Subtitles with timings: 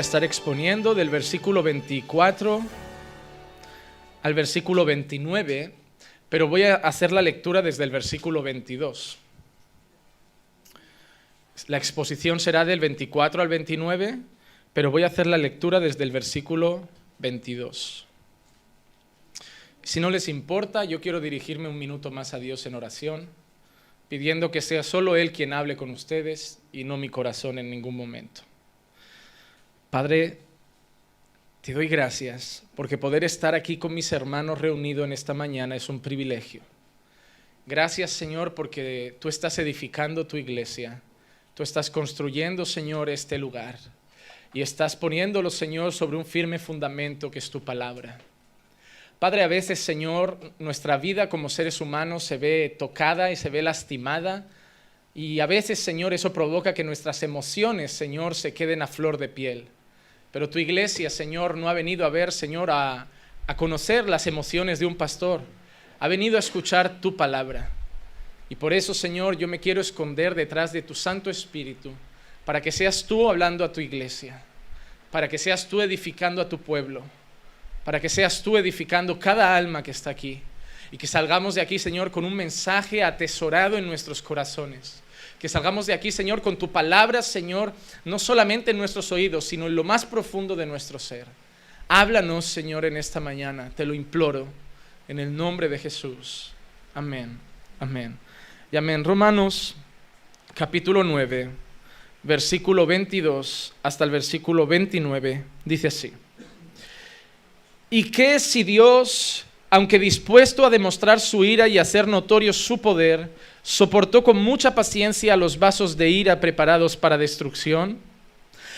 [0.00, 2.62] A estar exponiendo del versículo 24
[4.22, 5.74] al versículo 29,
[6.30, 9.18] pero voy a hacer la lectura desde el versículo 22.
[11.66, 14.20] La exposición será del 24 al 29,
[14.72, 16.88] pero voy a hacer la lectura desde el versículo
[17.18, 18.06] 22.
[19.82, 23.28] Si no les importa, yo quiero dirigirme un minuto más a Dios en oración,
[24.08, 27.96] pidiendo que sea solo Él quien hable con ustedes y no mi corazón en ningún
[27.96, 28.40] momento.
[29.90, 30.38] Padre,
[31.62, 35.88] te doy gracias porque poder estar aquí con mis hermanos reunidos en esta mañana es
[35.88, 36.62] un privilegio.
[37.66, 41.02] Gracias Señor porque tú estás edificando tu iglesia,
[41.54, 43.78] tú estás construyendo Señor este lugar
[44.54, 48.20] y estás poniéndolo Señor sobre un firme fundamento que es tu palabra.
[49.18, 53.60] Padre, a veces Señor, nuestra vida como seres humanos se ve tocada y se ve
[53.60, 54.46] lastimada
[55.16, 59.28] y a veces Señor eso provoca que nuestras emociones Señor se queden a flor de
[59.28, 59.66] piel.
[60.32, 63.06] Pero tu iglesia, Señor, no ha venido a ver, Señor, a,
[63.56, 65.40] conocer las emociones de un pastor.
[65.98, 67.70] Ha venido a escuchar tu palabra.
[68.48, 71.92] Y por eso, Señor, yo me quiero esconder detrás de tu Santo Espíritu,
[72.44, 74.42] para que seas tú hablando a tu iglesia,
[75.10, 77.02] para que seas tú edificando a tu pueblo,
[77.84, 80.42] para que seas tú edificando cada alma que está aquí.
[80.92, 85.02] Y que salgamos de aquí, Señor, con un mensaje atesorado en nuestros corazones
[85.40, 87.72] que salgamos de aquí, Señor, con tu palabra, Señor,
[88.04, 91.26] no solamente en nuestros oídos, sino en lo más profundo de nuestro ser.
[91.88, 94.46] Háblanos, Señor, en esta mañana, te lo imploro,
[95.08, 96.52] en el nombre de Jesús.
[96.94, 97.38] Amén,
[97.80, 98.18] amén.
[98.70, 99.02] Y amén.
[99.02, 99.76] Romanos
[100.52, 101.48] capítulo 9,
[102.22, 106.12] versículo 22 hasta el versículo 29, dice así.
[107.88, 113.30] ¿Y qué si Dios, aunque dispuesto a demostrar su ira y hacer notorio su poder,
[113.62, 117.98] soportó con mucha paciencia los vasos de ira preparados para destrucción.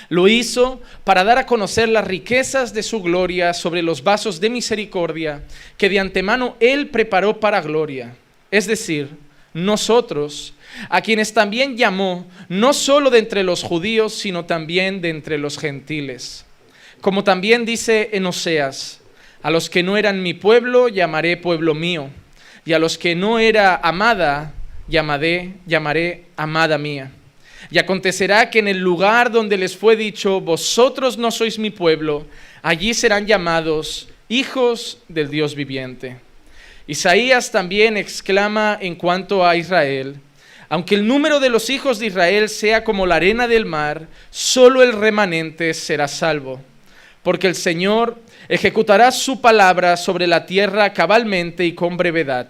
[0.09, 4.50] Lo hizo para dar a conocer las riquezas de su gloria sobre los vasos de
[4.50, 5.44] misericordia
[5.78, 8.15] que de antemano Él preparó para gloria.
[8.50, 9.09] Es decir,
[9.54, 10.54] nosotros,
[10.88, 15.59] a quienes también llamó, no solo de entre los judíos, sino también de entre los
[15.59, 16.44] gentiles.
[17.00, 19.00] Como también dice en Oseas,
[19.43, 22.10] a los que no eran mi pueblo llamaré pueblo mío,
[22.64, 24.54] y a los que no era amada
[24.93, 27.11] llamaré, llamaré amada mía.
[27.71, 32.27] Y acontecerá que en el lugar donde les fue dicho, vosotros no sois mi pueblo,
[32.63, 36.19] allí serán llamados hijos del Dios viviente.
[36.87, 40.17] Isaías también exclama en cuanto a Israel,
[40.69, 44.83] aunque el número de los hijos de Israel sea como la arena del mar, solo
[44.83, 46.61] el remanente será salvo,
[47.23, 52.49] porque el Señor ejecutará su palabra sobre la tierra cabalmente y con brevedad.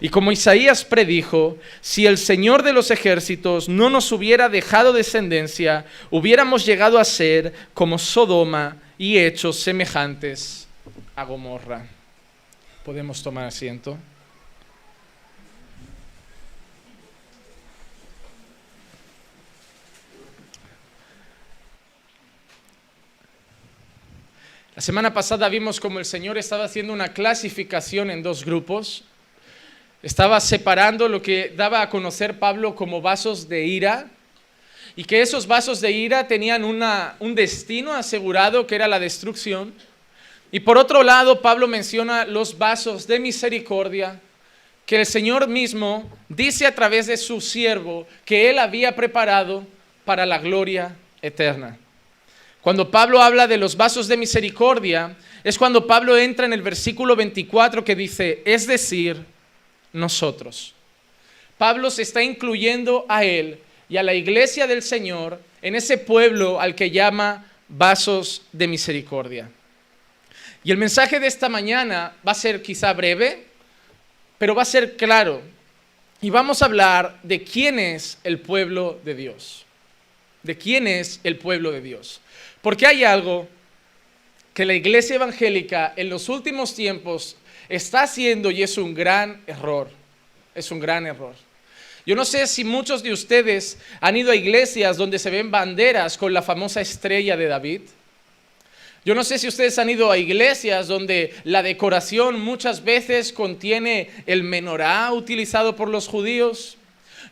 [0.00, 5.86] Y como Isaías predijo, si el Señor de los ejércitos no nos hubiera dejado descendencia,
[6.10, 10.66] hubiéramos llegado a ser como Sodoma y hechos semejantes
[11.16, 11.86] a Gomorra.
[12.84, 13.98] Podemos tomar asiento.
[24.78, 29.02] La semana pasada vimos como el Señor estaba haciendo una clasificación en dos grupos
[30.02, 34.06] estaba separando lo que daba a conocer Pablo como vasos de ira
[34.94, 39.72] y que esos vasos de ira tenían un destino asegurado que era la destrucción.
[40.50, 44.20] Y por otro lado, Pablo menciona los vasos de misericordia
[44.86, 49.66] que el Señor mismo dice a través de su siervo que él había preparado
[50.04, 51.76] para la gloria eterna.
[52.62, 57.14] Cuando Pablo habla de los vasos de misericordia, es cuando Pablo entra en el versículo
[57.14, 59.24] 24 que dice, es decir,
[59.98, 60.74] nosotros.
[61.58, 63.58] Pablo se está incluyendo a él
[63.88, 69.50] y a la iglesia del Señor en ese pueblo al que llama vasos de misericordia.
[70.64, 73.44] Y el mensaje de esta mañana va a ser quizá breve,
[74.38, 75.42] pero va a ser claro.
[76.20, 79.64] Y vamos a hablar de quién es el pueblo de Dios.
[80.42, 82.20] De quién es el pueblo de Dios.
[82.60, 83.48] Porque hay algo
[84.54, 87.36] que la iglesia evangélica en los últimos tiempos
[87.68, 89.88] está haciendo y es un gran error.
[90.54, 91.34] Es un gran error.
[92.06, 96.16] Yo no sé si muchos de ustedes han ido a iglesias donde se ven banderas
[96.16, 97.82] con la famosa estrella de David.
[99.04, 104.10] Yo no sé si ustedes han ido a iglesias donde la decoración muchas veces contiene
[104.26, 106.78] el menorá utilizado por los judíos.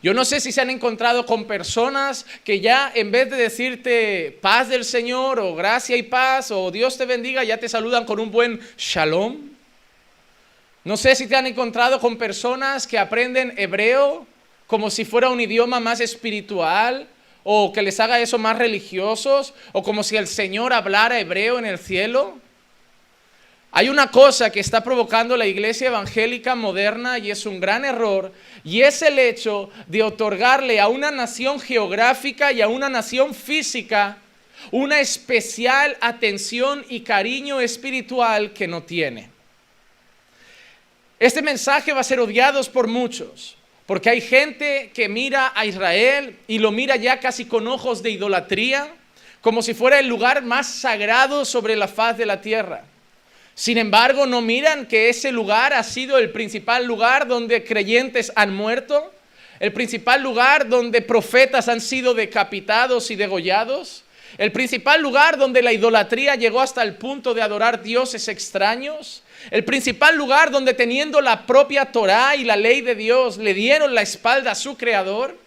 [0.03, 4.37] Yo no sé si se han encontrado con personas que ya en vez de decirte
[4.41, 8.19] paz del Señor o gracia y paz o Dios te bendiga, ya te saludan con
[8.19, 9.56] un buen shalom.
[10.87, 14.25] No sé si te han encontrado con personas que aprenden hebreo
[14.67, 17.09] como si fuera un idioma más espiritual
[17.43, 21.65] o que les haga eso más religiosos, o como si el Señor hablara hebreo en
[21.65, 22.37] el cielo.
[23.73, 28.31] Hay una cosa que está provocando la iglesia evangélica moderna y es un gran error,
[28.63, 34.19] y es el hecho de otorgarle a una nación geográfica y a una nación física
[34.71, 39.35] una especial atención y cariño espiritual que no tiene.
[41.19, 43.55] Este mensaje va a ser odiado por muchos,
[43.87, 48.11] porque hay gente que mira a Israel y lo mira ya casi con ojos de
[48.11, 48.87] idolatría,
[49.41, 52.83] como si fuera el lugar más sagrado sobre la faz de la tierra.
[53.55, 58.53] Sin embargo, no miran que ese lugar ha sido el principal lugar donde creyentes han
[58.53, 59.11] muerto,
[59.59, 64.03] el principal lugar donde profetas han sido decapitados y degollados,
[64.37, 69.63] el principal lugar donde la idolatría llegó hasta el punto de adorar dioses extraños, el
[69.63, 74.01] principal lugar donde teniendo la propia Torá y la ley de Dios le dieron la
[74.01, 75.37] espalda a su creador.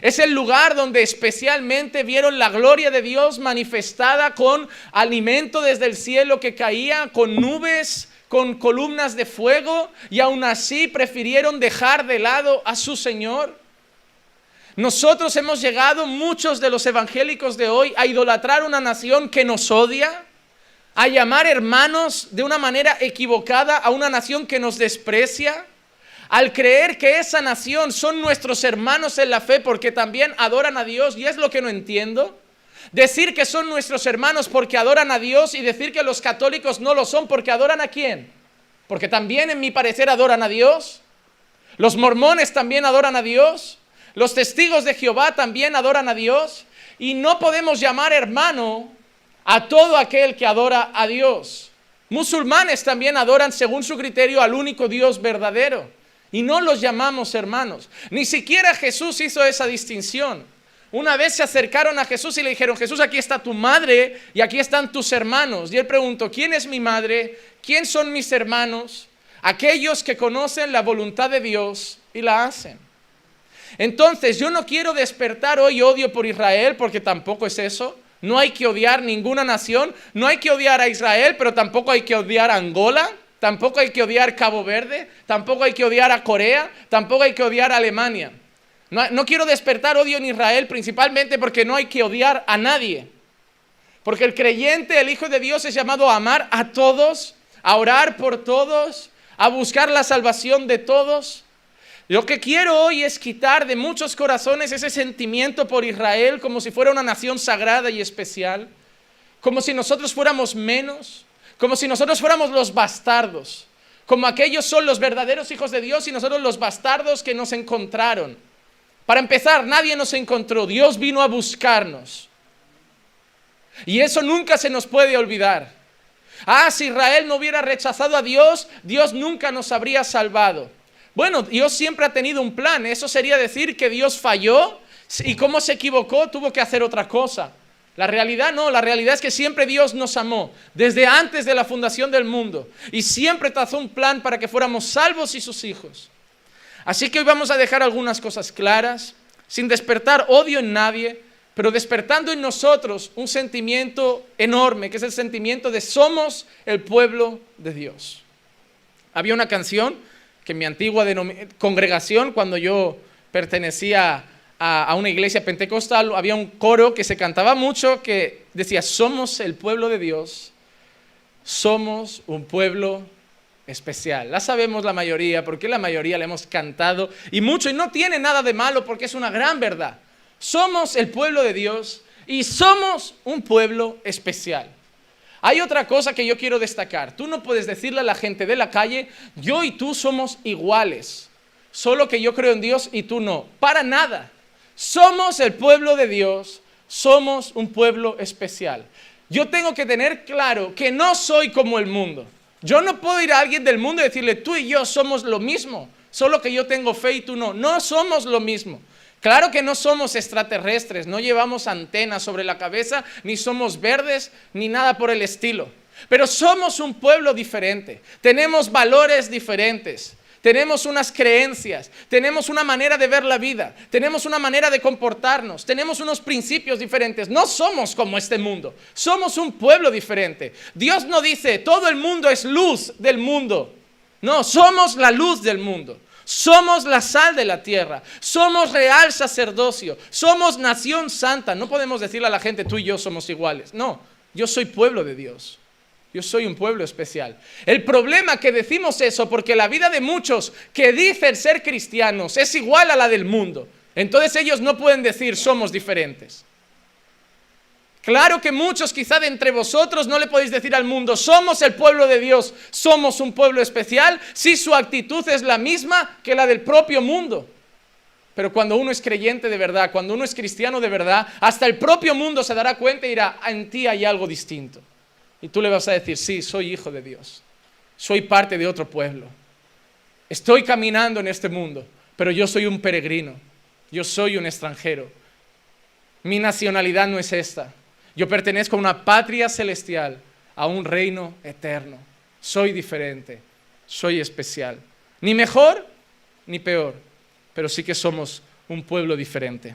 [0.00, 5.96] Es el lugar donde especialmente vieron la gloria de Dios manifestada con alimento desde el
[5.96, 12.18] cielo que caía, con nubes, con columnas de fuego, y aún así prefirieron dejar de
[12.18, 13.61] lado a su Señor.
[14.76, 19.70] Nosotros hemos llegado, muchos de los evangélicos de hoy, a idolatrar una nación que nos
[19.70, 20.24] odia,
[20.94, 25.66] a llamar hermanos de una manera equivocada a una nación que nos desprecia
[26.32, 30.84] al creer que esa nación son nuestros hermanos en la fe porque también adoran a
[30.84, 32.38] Dios, y es lo que no entiendo.
[32.90, 36.94] Decir que son nuestros hermanos porque adoran a Dios y decir que los católicos no
[36.94, 38.32] lo son porque adoran a quién.
[38.88, 41.02] Porque también en mi parecer adoran a Dios.
[41.76, 43.78] Los mormones también adoran a Dios.
[44.14, 46.64] Los testigos de Jehová también adoran a Dios.
[46.98, 48.92] Y no podemos llamar hermano
[49.44, 51.70] a todo aquel que adora a Dios.
[52.08, 55.90] Musulmanes también adoran según su criterio al único Dios verdadero.
[56.30, 57.88] Y no los llamamos hermanos.
[58.10, 60.44] Ni siquiera Jesús hizo esa distinción.
[60.90, 64.42] Una vez se acercaron a Jesús y le dijeron, Jesús, aquí está tu madre y
[64.42, 65.72] aquí están tus hermanos.
[65.72, 67.38] Y él preguntó, ¿quién es mi madre?
[67.62, 69.08] ¿Quién son mis hermanos?
[69.40, 72.78] Aquellos que conocen la voluntad de Dios y la hacen.
[73.78, 77.98] Entonces, yo no quiero despertar hoy odio por Israel porque tampoco es eso.
[78.20, 79.94] No hay que odiar ninguna nación.
[80.14, 83.10] No hay que odiar a Israel, pero tampoco hay que odiar a Angola
[83.42, 87.42] tampoco hay que odiar Cabo Verde, tampoco hay que odiar a Corea, tampoco hay que
[87.42, 88.30] odiar a Alemania.
[88.88, 93.08] No, quiero despertar odio en Israel principalmente porque no hay que odiar a nadie.
[94.04, 97.34] Porque el creyente, el Hijo de Dios, es llamado a amar a todos,
[97.64, 101.41] a orar por todos, a buscar la salvación de todos.
[102.12, 106.70] Lo que quiero hoy es quitar de muchos corazones ese sentimiento por Israel como si
[106.70, 108.68] fuera una nación sagrada y especial,
[109.40, 111.24] como si nosotros fuéramos menos,
[111.56, 113.66] como si nosotros fuéramos los bastardos,
[114.04, 118.36] como aquellos son los verdaderos hijos de Dios y nosotros los bastardos que nos encontraron.
[119.06, 122.28] Para empezar, nadie nos encontró, Dios vino a buscarnos.
[123.86, 125.72] Y eso nunca se nos puede olvidar.
[126.44, 130.81] Ah, si Israel no hubiera rechazado a Dios, Dios nunca nos habría salvado.
[131.14, 132.86] Bueno, Dios siempre ha tenido un plan.
[132.86, 134.80] Eso sería decir que Dios falló
[135.20, 137.52] y cómo se equivocó, tuvo que hacer otra cosa.
[137.96, 141.64] La realidad no, la realidad es que siempre Dios nos amó, desde antes de la
[141.66, 146.08] fundación del mundo, y siempre trazó un plan para que fuéramos salvos y sus hijos.
[146.86, 149.14] Así que hoy vamos a dejar algunas cosas claras,
[149.46, 155.12] sin despertar odio en nadie, pero despertando en nosotros un sentimiento enorme, que es el
[155.12, 158.22] sentimiento de somos el pueblo de Dios.
[159.12, 159.96] Había una canción
[160.44, 161.06] que en mi antigua
[161.58, 162.96] congregación, cuando yo
[163.30, 164.24] pertenecía
[164.58, 169.54] a, una iglesia pentecostal, había un coro que se cantaba mucho que decía, somos el
[169.54, 170.52] pueblo de Dios,
[171.42, 173.02] somos un pueblo
[173.66, 174.30] especial.
[174.30, 178.18] La sabemos la mayoría, porque la mayoría la hemos cantado y mucho, y no tiene
[178.18, 179.98] nada de malo porque es una gran verdad.
[180.38, 184.68] Somos el pueblo de Dios y somos un pueblo especial.
[185.44, 187.16] Hay otra cosa que yo quiero destacar.
[187.16, 191.28] Tú no puedes decirle a la gente de la calle, yo y tú somos iguales,
[191.72, 193.46] solo que yo creo en Dios y tú no.
[193.58, 194.30] Para nada.
[194.76, 198.86] Somos el pueblo de Dios, somos un pueblo especial.
[199.28, 202.24] Yo tengo que tener claro que no soy como el mundo.
[202.60, 205.40] Yo no puedo ir a alguien del mundo y decirle, tú y yo somos lo
[205.40, 207.52] mismo, solo que yo tengo fe y tú no.
[207.52, 208.80] No somos lo mismo.
[209.22, 214.68] Claro que no somos extraterrestres, no llevamos antenas sobre la cabeza, ni somos verdes, ni
[214.68, 215.70] nada por el estilo.
[216.10, 223.06] Pero somos un pueblo diferente, tenemos valores diferentes tenemos unas creencias, tenemos una manera de
[223.06, 227.28] ver la vida, tenemos una manera de comportarnos, tenemos unos principios diferentes.
[227.28, 230.52] No somos como este mundo, somos un pueblo diferente.
[230.74, 233.72] Dios no dice, todo el mundo es luz del mundo.
[234.20, 236.00] No, somos la luz del mundo.
[236.24, 241.54] Somos la sal de la tierra, somos real sacerdocio, somos nación santa.
[241.54, 243.74] No podemos decirle a la gente, tú y yo somos iguales.
[243.74, 244.00] No,
[244.34, 245.58] yo soy pueblo de Dios.
[246.14, 247.38] Yo soy un pueblo especial.
[247.64, 252.54] El problema que decimos eso porque la vida de muchos que dicen ser cristianos es
[252.54, 253.66] igual a la del mundo.
[253.94, 256.44] Entonces ellos no pueden decir somos diferentes.
[258.02, 261.74] Claro que muchos quizá de entre vosotros no le podéis decir al mundo, somos el
[261.74, 266.48] pueblo de Dios, somos un pueblo especial, si su actitud es la misma que la
[266.48, 267.48] del propio mundo.
[268.34, 271.78] Pero cuando uno es creyente de verdad, cuando uno es cristiano de verdad, hasta el
[271.78, 274.80] propio mundo se dará cuenta y dirá, en ti hay algo distinto.
[275.40, 277.40] Y tú le vas a decir, sí, soy hijo de Dios,
[277.96, 279.26] soy parte de otro pueblo,
[280.28, 283.34] estoy caminando en este mundo, pero yo soy un peregrino,
[283.92, 285.08] yo soy un extranjero.
[286.24, 287.72] Mi nacionalidad no es esta.
[288.14, 290.20] Yo pertenezco a una patria celestial,
[290.54, 291.98] a un reino eterno.
[292.40, 293.40] Soy diferente,
[293.86, 294.78] soy especial.
[295.20, 295.86] Ni mejor
[296.46, 296.94] ni peor,
[297.54, 299.74] pero sí que somos un pueblo diferente.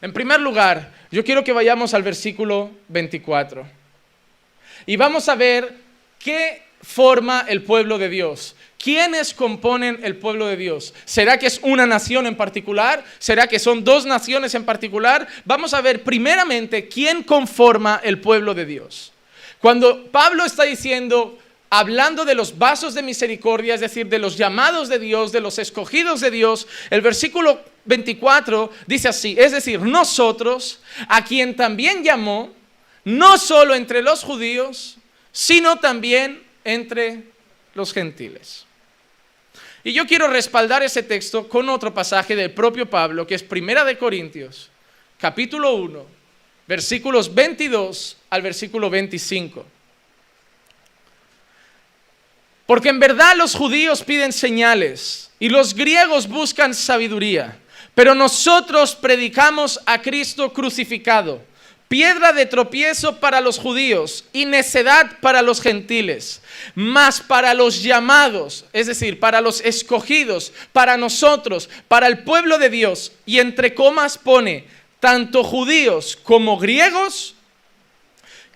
[0.00, 3.66] En primer lugar, yo quiero que vayamos al versículo 24.
[4.86, 5.74] Y vamos a ver
[6.18, 8.54] qué forma el pueblo de Dios.
[8.78, 10.94] ¿Quiénes componen el pueblo de Dios?
[11.04, 13.04] ¿Será que es una nación en particular?
[13.18, 15.26] ¿Será que son dos naciones en particular?
[15.44, 19.12] Vamos a ver primeramente quién conforma el pueblo de Dios.
[19.58, 21.36] Cuando Pablo está diciendo,
[21.70, 25.58] hablando de los vasos de misericordia, es decir, de los llamados de Dios, de los
[25.58, 32.52] escogidos de Dios, el versículo 24 dice así, es decir, nosotros, a quien también llamó,
[33.04, 34.98] no solo entre los judíos,
[35.32, 37.24] sino también entre
[37.74, 38.64] los gentiles.
[39.84, 43.84] Y yo quiero respaldar ese texto con otro pasaje del propio Pablo, que es Primera
[43.84, 44.70] de Corintios,
[45.18, 46.06] capítulo 1,
[46.66, 49.64] versículos 22 al versículo 25.
[52.66, 57.58] Porque en verdad los judíos piden señales y los griegos buscan sabiduría,
[57.94, 61.42] pero nosotros predicamos a Cristo crucificado
[61.88, 66.40] piedra de tropiezo para los judíos y necedad para los gentiles,
[66.74, 72.70] mas para los llamados, es decir, para los escogidos, para nosotros, para el pueblo de
[72.70, 74.66] Dios, y entre comas pone,
[75.00, 77.34] tanto judíos como griegos,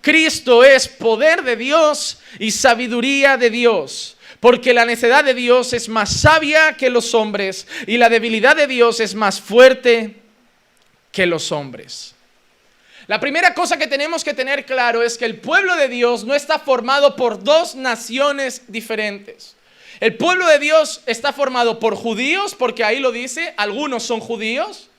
[0.03, 4.17] Cristo es poder de Dios y sabiduría de Dios.
[4.41, 8.67] Porque la necedad de Dios es más sabia que los hombres y la debilidad de
[8.67, 10.17] Dios es más fuerte
[11.13, 12.13] que los hombres.
[13.07, 16.35] La primera cosa que tenemos que tener claro es que el pueblo de Dios no
[16.35, 19.55] está formado por dos naciones diferentes.
[19.99, 24.89] El pueblo de Dios está formado por judíos, porque ahí lo dice, algunos son judíos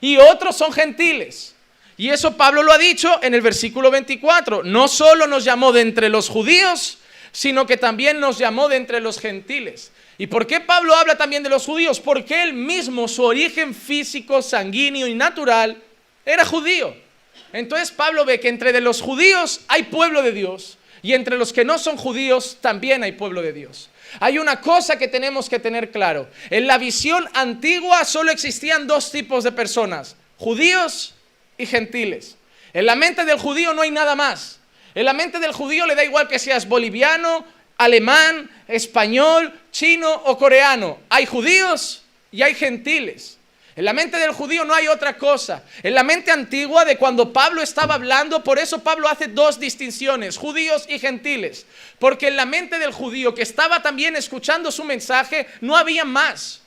[0.00, 1.54] y otros son gentiles.
[1.96, 4.64] Y eso Pablo lo ha dicho en el versículo 24.
[4.64, 6.98] No solo nos llamó de entre los judíos,
[7.32, 9.92] sino que también nos llamó de entre los gentiles.
[10.18, 12.00] ¿Y por qué Pablo habla también de los judíos?
[12.00, 15.82] Porque él mismo, su origen físico, sanguíneo y natural,
[16.24, 17.05] era judío.
[17.52, 21.64] Entonces Pablo ve que entre los judíos hay pueblo de Dios y entre los que
[21.64, 23.90] no son judíos también hay pueblo de Dios.
[24.20, 26.28] Hay una cosa que tenemos que tener claro.
[26.50, 31.14] En la visión antigua solo existían dos tipos de personas, judíos
[31.58, 32.36] y gentiles.
[32.72, 34.60] En la mente del judío no hay nada más.
[34.94, 37.44] En la mente del judío le da igual que seas boliviano,
[37.78, 40.98] alemán, español, chino o coreano.
[41.08, 43.38] Hay judíos y hay gentiles.
[43.76, 45.62] En la mente del judío no hay otra cosa.
[45.82, 50.38] En la mente antigua de cuando Pablo estaba hablando, por eso Pablo hace dos distinciones,
[50.38, 51.66] judíos y gentiles.
[51.98, 56.62] Porque en la mente del judío que estaba también escuchando su mensaje, no había más.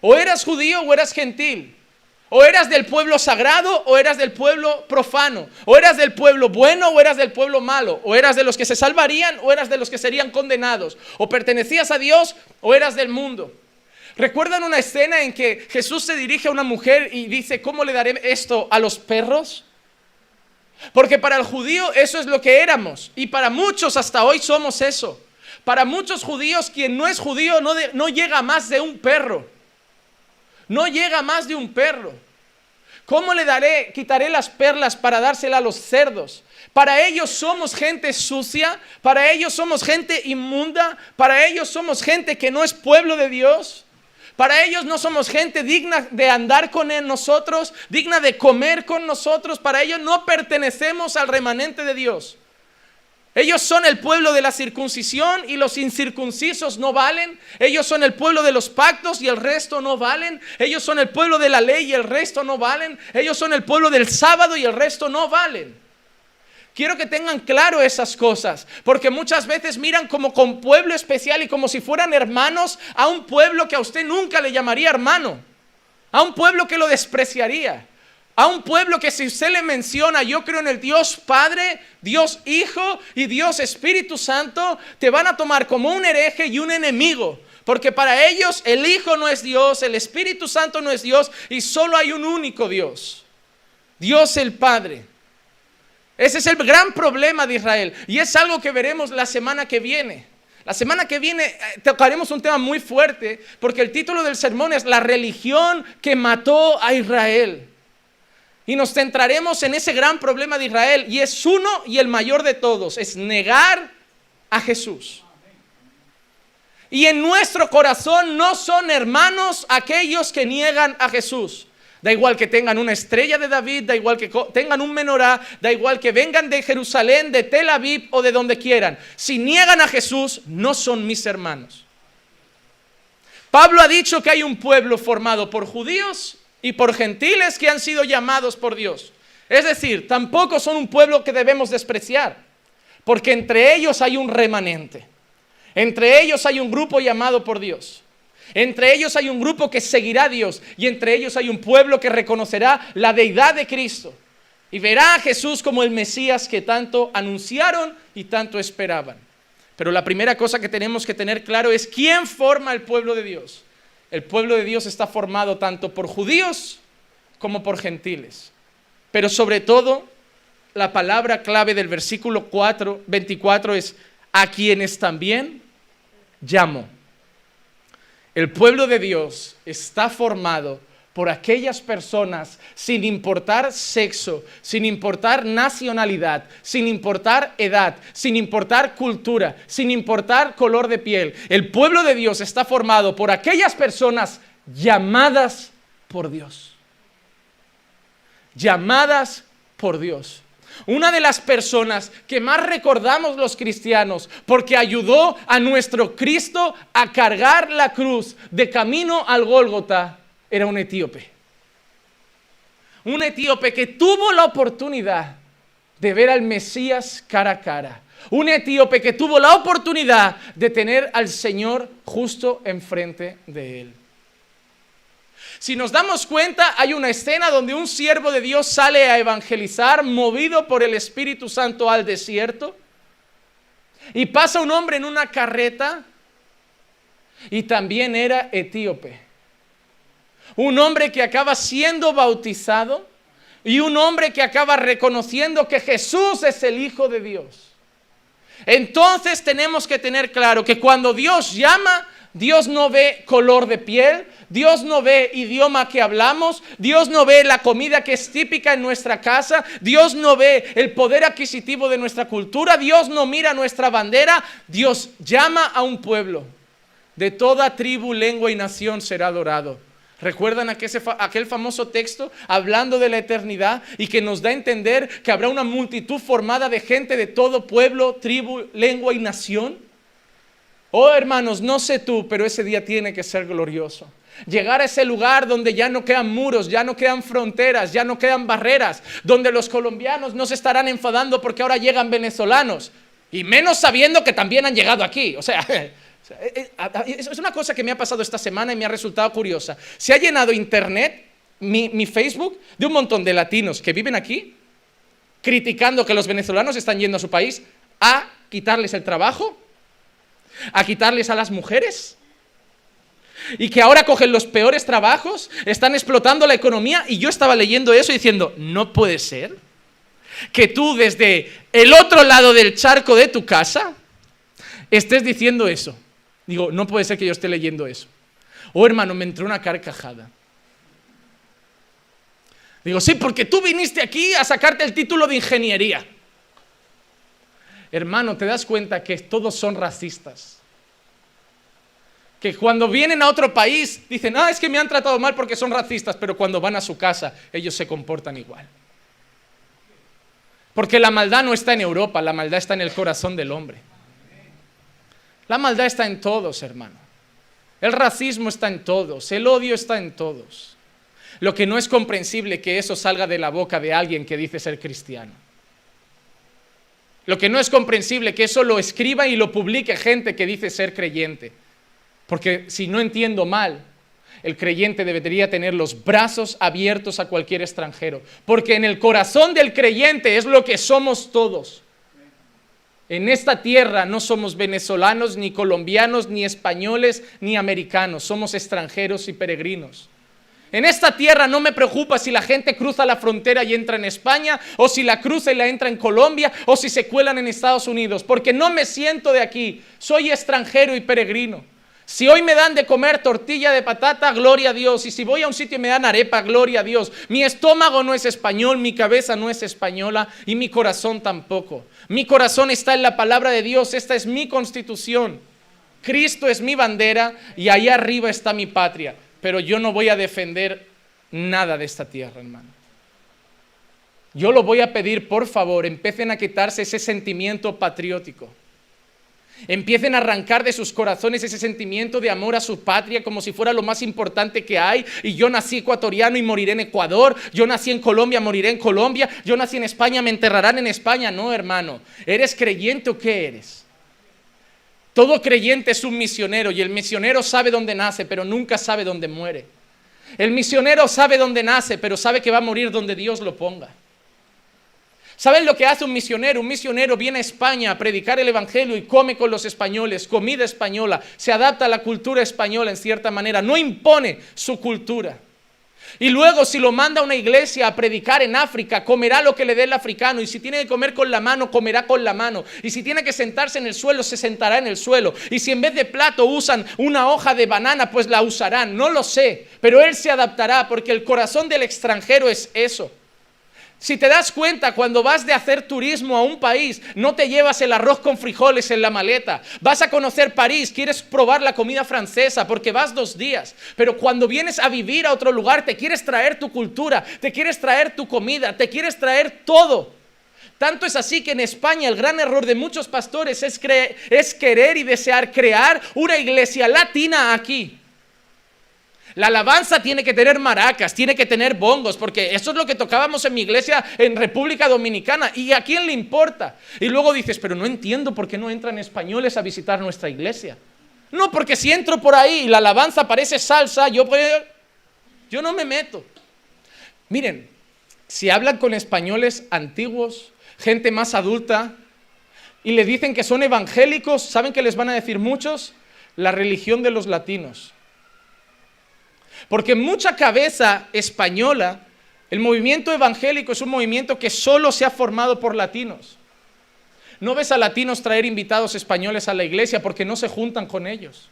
[0.00, 1.76] O eras judío o eras gentil.
[2.30, 5.50] O eras del pueblo sagrado o eras del pueblo profano.
[5.66, 8.00] O eras del pueblo bueno o eras del pueblo malo.
[8.04, 10.96] O eras de los que se salvarían o eras de los que serían condenados.
[11.18, 13.52] O pertenecías a Dios o eras del mundo.
[14.16, 17.92] ¿Recuerdan una escena en que Jesús se dirige a una mujer y dice, ¿cómo le
[17.92, 19.64] daré esto a los perros?
[20.92, 24.80] Porque para el judío eso es lo que éramos y para muchos hasta hoy somos
[24.80, 25.20] eso.
[25.64, 29.48] Para muchos judíos quien no es judío no, llega más de un perro.
[30.68, 32.12] No llega más de un perro.
[33.06, 36.42] ¿Cómo le daré, quitaré las perlas para dársela a los cerdos?
[36.72, 42.50] Para ellos somos gente sucia, para ellos somos gente inmunda, para ellos somos gente que
[42.50, 43.84] no es pueblo de Dios.
[44.36, 49.58] Para ellos no somos gente digna de andar con nosotros, digna de comer con nosotros.
[49.60, 52.36] Para ellos no pertenecemos al remanente de Dios.
[53.36, 57.38] Ellos son el pueblo de la circuncisión y los incircuncisos no valen.
[57.58, 60.40] Ellos son el pueblo de los pactos y el resto no valen.
[60.58, 62.98] Ellos son el pueblo de la ley y el resto no valen.
[63.12, 65.83] Ellos son el pueblo del sábado y el resto no valen.
[66.74, 71.48] Quiero que tengan claro esas cosas, porque muchas veces miran como con pueblo especial y
[71.48, 75.38] como si fueran hermanos a un pueblo que a usted nunca le llamaría hermano,
[76.10, 77.86] a un pueblo que lo despreciaría,
[78.34, 82.40] a un pueblo que si usted le menciona, yo creo en el Dios Padre, Dios
[82.44, 87.38] Hijo y Dios Espíritu Santo, te van a tomar como un hereje y un enemigo.
[87.64, 91.60] Porque para ellos el Hijo no es Dios, el Espíritu Santo no es Dios y
[91.60, 93.24] solo hay un único Dios.
[94.00, 95.13] Dios el Padre.
[96.16, 99.80] Ese es el gran problema de Israel y es algo que veremos la semana que
[99.80, 100.26] viene.
[100.64, 104.72] La semana que viene eh, tocaremos un tema muy fuerte porque el título del sermón
[104.72, 107.68] es La religión que mató a Israel.
[108.66, 112.42] Y nos centraremos en ese gran problema de Israel y es uno y el mayor
[112.42, 113.90] de todos, es negar
[114.48, 115.22] a Jesús.
[116.88, 121.66] Y en nuestro corazón no son hermanos aquellos que niegan a Jesús.
[122.04, 125.72] Da igual que tengan una estrella de David, da igual que tengan un menorá, da
[125.72, 128.98] igual que vengan de Jerusalén, de Tel Aviv o de donde quieran.
[129.16, 131.86] Si niegan a Jesús, no son mis hermanos.
[133.50, 137.80] Pablo ha dicho que hay un pueblo formado por judíos y por gentiles que han
[137.80, 139.14] sido llamados por Dios.
[139.48, 142.36] Es decir, tampoco son un pueblo que debemos despreciar,
[143.04, 145.06] porque entre ellos hay un remanente.
[145.74, 148.03] Entre ellos hay un grupo llamado por Dios.
[148.52, 151.98] Entre ellos hay un grupo que seguirá a Dios y entre ellos hay un pueblo
[151.98, 154.14] que reconocerá la deidad de Cristo
[154.70, 159.16] y verá a Jesús como el Mesías que tanto anunciaron y tanto esperaban.
[159.76, 163.22] Pero la primera cosa que tenemos que tener claro es quién forma el pueblo de
[163.22, 163.62] Dios.
[164.10, 166.80] El pueblo de Dios está formado tanto por judíos
[167.38, 168.52] como por gentiles.
[169.10, 170.06] Pero sobre todo,
[170.74, 173.96] la palabra clave del versículo 4, 24 es
[174.32, 175.62] a quienes también
[176.40, 176.88] llamo.
[178.34, 180.80] El pueblo de Dios está formado
[181.12, 189.56] por aquellas personas sin importar sexo, sin importar nacionalidad, sin importar edad, sin importar cultura,
[189.66, 191.34] sin importar color de piel.
[191.48, 195.70] El pueblo de Dios está formado por aquellas personas llamadas
[196.08, 196.74] por Dios.
[198.56, 199.44] Llamadas
[199.76, 200.43] por Dios.
[200.86, 207.12] Una de las personas que más recordamos los cristianos porque ayudó a nuestro Cristo a
[207.12, 210.18] cargar la cruz de camino al Gólgota
[210.50, 211.30] era un etíope.
[213.04, 215.36] Un etíope que tuvo la oportunidad
[215.98, 218.00] de ver al Mesías cara a cara.
[218.30, 223.94] Un etíope que tuvo la oportunidad de tener al Señor justo enfrente de él.
[225.64, 230.04] Si nos damos cuenta, hay una escena donde un siervo de Dios sale a evangelizar,
[230.04, 232.76] movido por el Espíritu Santo al desierto,
[234.12, 236.04] y pasa un hombre en una carreta,
[237.48, 239.18] y también era etíope.
[240.54, 243.08] Un hombre que acaba siendo bautizado
[243.64, 247.72] y un hombre que acaba reconociendo que Jesús es el Hijo de Dios.
[248.66, 254.26] Entonces tenemos que tener claro que cuando Dios llama, Dios no ve color de piel,
[254.48, 258.82] Dios no ve idioma que hablamos, Dios no ve la comida que es típica en
[258.82, 263.90] nuestra casa, Dios no ve el poder adquisitivo de nuestra cultura, Dios no mira nuestra
[263.90, 266.44] bandera, Dios llama a un pueblo.
[267.16, 269.78] De toda tribu, lengua y nación será adorado.
[270.20, 275.30] ¿Recuerdan aquel famoso texto hablando de la eternidad y que nos da a entender que
[275.30, 279.78] habrá una multitud formada de gente de todo pueblo, tribu, lengua y nación?
[280.92, 284.08] Oh hermanos, no sé tú, pero ese día tiene que ser glorioso.
[284.46, 288.18] Llegar a ese lugar donde ya no quedan muros, ya no quedan fronteras, ya no
[288.18, 292.92] quedan barreras, donde los colombianos no se estarán enfadando porque ahora llegan venezolanos,
[293.30, 295.36] y menos sabiendo que también han llegado aquí.
[295.36, 295.92] O sea, eh,
[296.30, 299.76] eh, es una cosa que me ha pasado esta semana y me ha resultado curiosa.
[299.96, 301.24] Se ha llenado internet,
[301.60, 304.54] mi, mi Facebook, de un montón de latinos que viven aquí,
[305.42, 307.62] criticando que los venezolanos están yendo a su país
[308.00, 309.58] a quitarles el trabajo
[310.72, 312.16] a quitarles a las mujeres.
[313.58, 317.04] Y que ahora cogen los peores trabajos, están explotando la economía.
[317.08, 319.56] Y yo estaba leyendo eso y diciendo, no puede ser
[320.52, 323.94] que tú desde el otro lado del charco de tu casa
[324.90, 325.96] estés diciendo eso.
[326.46, 328.06] Digo, no puede ser que yo esté leyendo eso.
[328.72, 330.28] Oh hermano, me entró una carcajada.
[332.84, 336.04] Digo, sí, porque tú viniste aquí a sacarte el título de ingeniería.
[337.90, 340.58] Hermano, te das cuenta que todos son racistas.
[342.44, 345.56] Que cuando vienen a otro país dicen, ah, es que me han tratado mal porque
[345.56, 348.68] son racistas, pero cuando van a su casa ellos se comportan igual.
[350.74, 353.78] Porque la maldad no está en Europa, la maldad está en el corazón del hombre.
[355.48, 356.96] La maldad está en todos, hermano.
[357.80, 360.76] El racismo está en todos, el odio está en todos.
[361.40, 364.60] Lo que no es comprensible que eso salga de la boca de alguien que dice
[364.60, 365.32] ser cristiano.
[367.24, 370.68] Lo que no es comprensible que eso lo escriba y lo publique gente que dice
[370.68, 371.63] ser creyente.
[372.26, 373.84] Porque si no entiendo mal,
[374.42, 378.22] el creyente debería tener los brazos abiertos a cualquier extranjero.
[378.44, 381.82] Porque en el corazón del creyente es lo que somos todos.
[383.08, 388.24] En esta tierra no somos venezolanos, ni colombianos, ni españoles, ni americanos.
[388.24, 390.08] Somos extranjeros y peregrinos.
[390.72, 394.04] En esta tierra no me preocupa si la gente cruza la frontera y entra en
[394.04, 397.46] España, o si la cruza y la entra en Colombia, o si se cuelan en
[397.46, 401.64] Estados Unidos, porque no me siento de aquí, soy extranjero y peregrino.
[402.06, 405.06] Si hoy me dan de comer tortilla de patata, gloria a Dios.
[405.06, 407.10] Y si voy a un sitio y me dan arepa, gloria a Dios.
[407.28, 411.84] Mi estómago no es español, mi cabeza no es española y mi corazón tampoco.
[412.08, 415.40] Mi corazón está en la palabra de Dios, esta es mi constitución.
[416.02, 419.14] Cristo es mi bandera y ahí arriba está mi patria
[419.44, 420.86] pero yo no voy a defender
[421.30, 422.70] nada de esta tierra, hermano.
[424.32, 428.48] Yo lo voy a pedir, por favor, empiecen a quitarse ese sentimiento patriótico.
[429.66, 433.52] Empiecen a arrancar de sus corazones ese sentimiento de amor a su patria como si
[433.52, 435.04] fuera lo más importante que hay.
[435.22, 437.34] Y yo nací ecuatoriano y moriré en Ecuador.
[437.52, 439.28] Yo nací en Colombia, moriré en Colombia.
[439.44, 441.30] Yo nací en España, me enterrarán en España.
[441.30, 442.00] No, hermano.
[442.26, 443.84] ¿Eres creyente o qué eres?
[445.14, 449.28] Todo creyente es un misionero y el misionero sabe dónde nace, pero nunca sabe dónde
[449.28, 449.64] muere.
[450.36, 453.90] El misionero sabe dónde nace, pero sabe que va a morir donde Dios lo ponga.
[455.36, 456.60] ¿Saben lo que hace un misionero?
[456.60, 460.64] Un misionero viene a España a predicar el Evangelio y come con los españoles, comida
[460.64, 465.38] española, se adapta a la cultura española en cierta manera, no impone su cultura.
[466.18, 469.64] Y luego si lo manda a una iglesia a predicar en África, comerá lo que
[469.64, 470.40] le dé el africano.
[470.40, 472.64] Y si tiene que comer con la mano, comerá con la mano.
[472.82, 475.34] Y si tiene que sentarse en el suelo, se sentará en el suelo.
[475.50, 478.96] Y si en vez de plato usan una hoja de banana, pues la usarán.
[478.96, 483.10] No lo sé, pero él se adaptará porque el corazón del extranjero es eso.
[484.04, 487.80] Si te das cuenta, cuando vas de hacer turismo a un país, no te llevas
[487.80, 489.62] el arroz con frijoles en la maleta.
[489.80, 493.74] Vas a conocer París, quieres probar la comida francesa porque vas dos días.
[493.96, 497.80] Pero cuando vienes a vivir a otro lugar, te quieres traer tu cultura, te quieres
[497.80, 500.12] traer tu comida, te quieres traer todo.
[500.76, 505.02] Tanto es así que en España el gran error de muchos pastores es, querer y
[505.02, 507.98] desear crear una iglesia latina aquí.
[509.36, 512.94] La alabanza tiene que tener maracas, tiene que tener bongos, porque eso es lo que
[512.94, 515.50] tocábamos en mi iglesia en República Dominicana.
[515.54, 516.76] ¿Y a quién le importa?
[517.00, 520.78] Y luego dices, pero no entiendo por qué no entran españoles a visitar nuestra iglesia.
[521.32, 524.24] No, porque si entro por ahí y la alabanza parece salsa, yo,
[525.50, 526.24] yo no me meto.
[527.28, 527.68] Miren,
[528.28, 531.94] si hablan con españoles antiguos, gente más adulta,
[532.84, 535.94] y le dicen que son evangélicos, ¿saben qué les van a decir muchos?
[536.36, 537.93] La religión de los latinos.
[539.68, 542.00] Porque mucha cabeza española,
[542.50, 546.38] el movimiento evangélico es un movimiento que solo se ha formado por latinos.
[547.40, 551.06] No ves a latinos traer invitados españoles a la iglesia porque no se juntan con
[551.06, 551.48] ellos.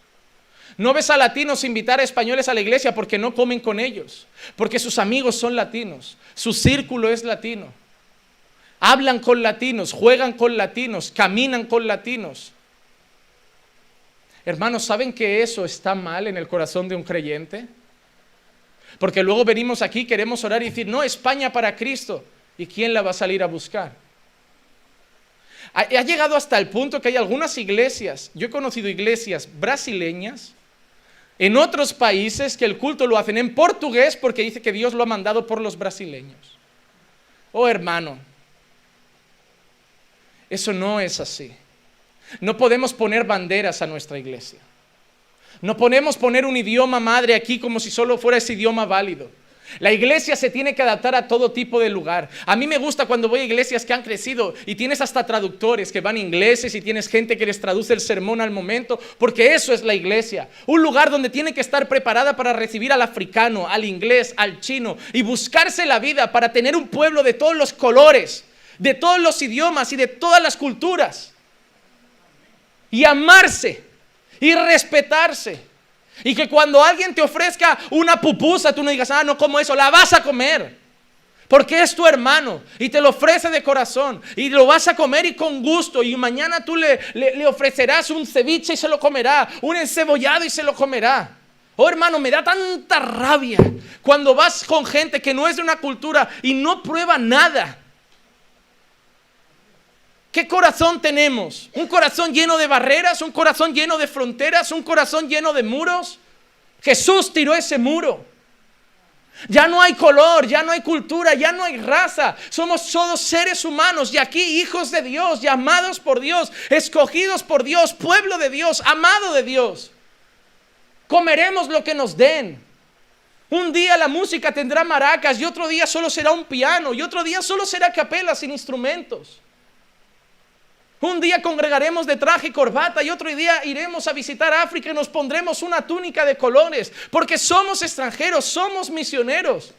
[0.77, 4.27] No ves a latinos invitar a españoles a la iglesia porque no comen con ellos,
[4.57, 7.66] porque sus amigos son latinos, su círculo es latino.
[8.81, 12.53] Hablan con latinos, juegan con latinos, caminan con latinos.
[14.44, 17.66] Hermanos, ¿saben que eso está mal en el corazón de un creyente?
[18.98, 22.24] Porque luego venimos aquí, queremos orar y decir, no, España para Cristo.
[22.59, 23.92] ¿Y quién la va a salir a buscar?
[25.74, 30.52] Ha, llegado hasta el punto que hay algunas iglesias, yo he conocido iglesias brasileñas,
[31.38, 35.02] en otros países que el culto lo hacen en portugués porque dice que Dios lo
[35.02, 36.59] ha mandado por los brasileños.
[37.52, 38.18] Oh hermano,
[40.50, 41.52] eso no es así.
[42.40, 44.61] No podemos poner banderas a nuestra iglesia.
[45.62, 49.31] No podemos poner un idioma madre aquí como si solo fuera ese idioma válido.
[49.79, 52.29] La iglesia se tiene que adaptar a todo tipo de lugar.
[52.46, 55.92] A mí me gusta cuando voy a iglesias que han crecido y tienes hasta traductores
[55.92, 59.72] que van ingleses y tienes gente que les traduce el sermón al momento, porque eso
[59.72, 60.48] es la iglesia.
[60.66, 64.98] Un lugar donde tiene que estar preparada para recibir al africano, al inglés, al chino
[65.12, 68.44] y buscarse la vida para tener un pueblo de todos los colores,
[68.79, 71.33] de todos los idiomas y de todas las culturas.
[72.90, 73.91] Y amarse
[74.42, 75.61] y respetarse.
[76.24, 79.74] Y que cuando alguien te ofrezca una pupusa, tú no digas, ah, no como eso,
[79.76, 80.78] la vas a comer.
[81.46, 85.26] Porque es tu hermano y te lo ofrece de corazón y lo vas a comer
[85.26, 86.02] y con gusto.
[86.02, 90.50] Y mañana tú le, le, ofrecerás un ceviche y se lo comerá, un encebollado y
[90.50, 91.37] se lo comerá.
[91.76, 93.59] Oh hermano, me da tanta rabia
[94.02, 97.78] cuando vas con gente que no es de una cultura y no prueba nada.
[100.33, 101.68] ¿Qué corazón tenemos?
[101.75, 103.21] ¿Un corazón lleno de barreras?
[103.21, 104.73] ¿Un corazón lleno de fronteras?
[104.73, 106.18] ¿Un corazón lleno de muros?
[106.81, 108.25] Jesús tiró ese muro.
[109.49, 112.35] Ya no hay color, ya no hay cultura, ya no hay raza.
[112.49, 117.92] Somos todos seres humanos y aquí hijos de Dios, llamados por Dios, escogidos por Dios,
[117.92, 119.90] pueblo de Dios, amado de Dios.
[121.09, 122.59] Comeremos lo que nos den.
[123.51, 127.23] Un día la música tendrá maracas y otro día solo será un piano y otro
[127.23, 129.42] día solo será capela sin instrumentos.
[131.03, 134.95] Un día congregaremos de traje y corbata y otro día iremos a visitar África y
[134.95, 139.75] nos pondremos una túnica de colores, porque somos extranjeros, somos misioneros.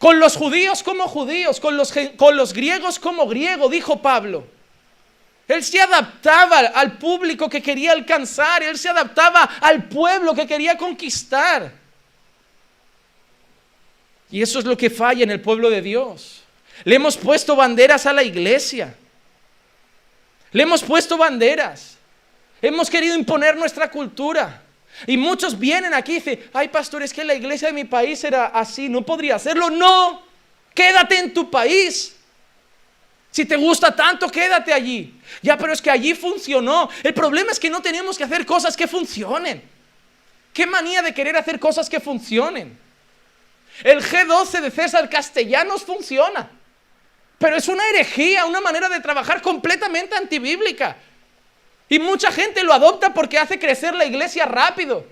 [0.00, 4.44] Con los judíos como judíos, con los, con los griegos como griego, dijo Pablo.
[5.46, 10.76] Él se adaptaba al público que quería alcanzar, él se adaptaba al pueblo que quería
[10.76, 11.70] conquistar.
[14.28, 16.42] Y eso es lo que falla en el pueblo de Dios.
[16.82, 18.96] Le hemos puesto banderas a la iglesia.
[20.52, 21.96] Le hemos puesto banderas.
[22.60, 24.62] Hemos querido imponer nuestra cultura.
[25.06, 28.24] Y muchos vienen aquí y dicen, ay pastor, es que la iglesia de mi país
[28.24, 29.70] era así, no podría hacerlo.
[29.70, 30.22] No,
[30.74, 32.16] quédate en tu país.
[33.30, 35.14] Si te gusta tanto, quédate allí.
[35.42, 36.88] Ya, pero es que allí funcionó.
[37.02, 39.62] El problema es que no tenemos que hacer cosas que funcionen.
[40.52, 42.76] Qué manía de querer hacer cosas que funcionen.
[43.84, 46.50] El G12 de César Castellanos funciona.
[47.38, 50.96] Pero es una herejía, una manera de trabajar completamente antibíblica.
[51.88, 55.06] Y mucha gente lo adopta porque hace crecer la iglesia rápido.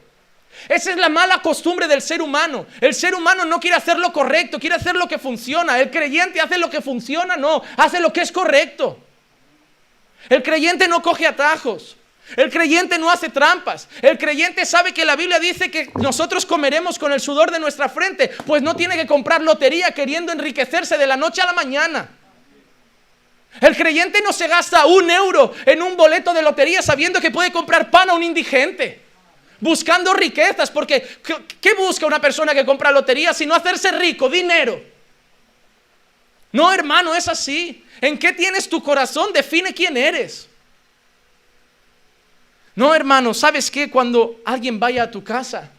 [0.68, 2.66] Esa es la mala costumbre del ser humano.
[2.80, 5.78] El ser humano no quiere hacer lo correcto, quiere hacer lo que funciona.
[5.78, 8.98] El creyente hace lo que funciona, no, hace lo que es correcto.
[10.28, 11.96] El creyente no coge atajos.
[12.34, 13.88] El creyente no hace trampas.
[14.02, 17.88] El creyente sabe que la Biblia dice que nosotros comeremos con el sudor de nuestra
[17.88, 22.08] frente, pues no tiene que comprar lotería queriendo enriquecerse de la noche a la mañana.
[23.60, 27.52] El creyente no se gasta un euro en un boleto de lotería sabiendo que puede
[27.52, 29.02] comprar pan a un indigente.
[29.60, 31.06] Buscando riquezas, porque
[31.60, 34.82] ¿qué busca una persona que compra lotería sino hacerse rico, dinero?
[36.52, 37.84] No, hermano, es así.
[38.00, 39.32] ¿En qué tienes tu corazón?
[39.32, 40.48] Define quién eres.
[42.76, 43.90] No, hermano, ¿sabes qué?
[43.90, 45.70] Cuando alguien vaya a tu casa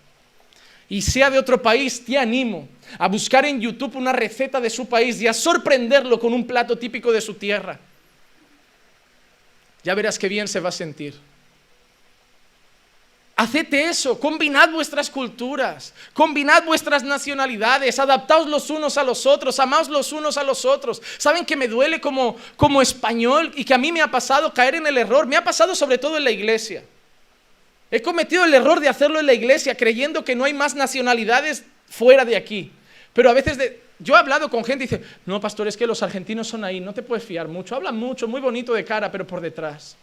[0.89, 4.89] y sea de otro país, te animo a buscar en YouTube una receta de su
[4.89, 7.79] país y a sorprenderlo con un plato típico de su tierra.
[9.83, 11.13] Ya verás qué bien se va a sentir.
[13.39, 19.89] Haced eso, combinad vuestras culturas, combinad vuestras nacionalidades, adaptaos los unos a los otros, amaos
[19.89, 21.03] los unos a los otros.
[21.19, 24.73] ¿Saben que me duele como, como español y que a mí me ha pasado caer
[24.73, 25.27] en el error?
[25.27, 26.83] Me ha pasado sobre todo en la iglesia.
[27.91, 31.63] He cometido el error de hacerlo en la iglesia creyendo que no hay más nacionalidades
[31.87, 32.71] fuera de aquí.
[33.13, 33.59] Pero a veces
[33.99, 36.79] yo he hablado con gente y dice, no, pastor, es que los argentinos son ahí,
[36.79, 39.95] no te puedes fiar mucho, hablan mucho, muy bonito de cara, pero por detrás.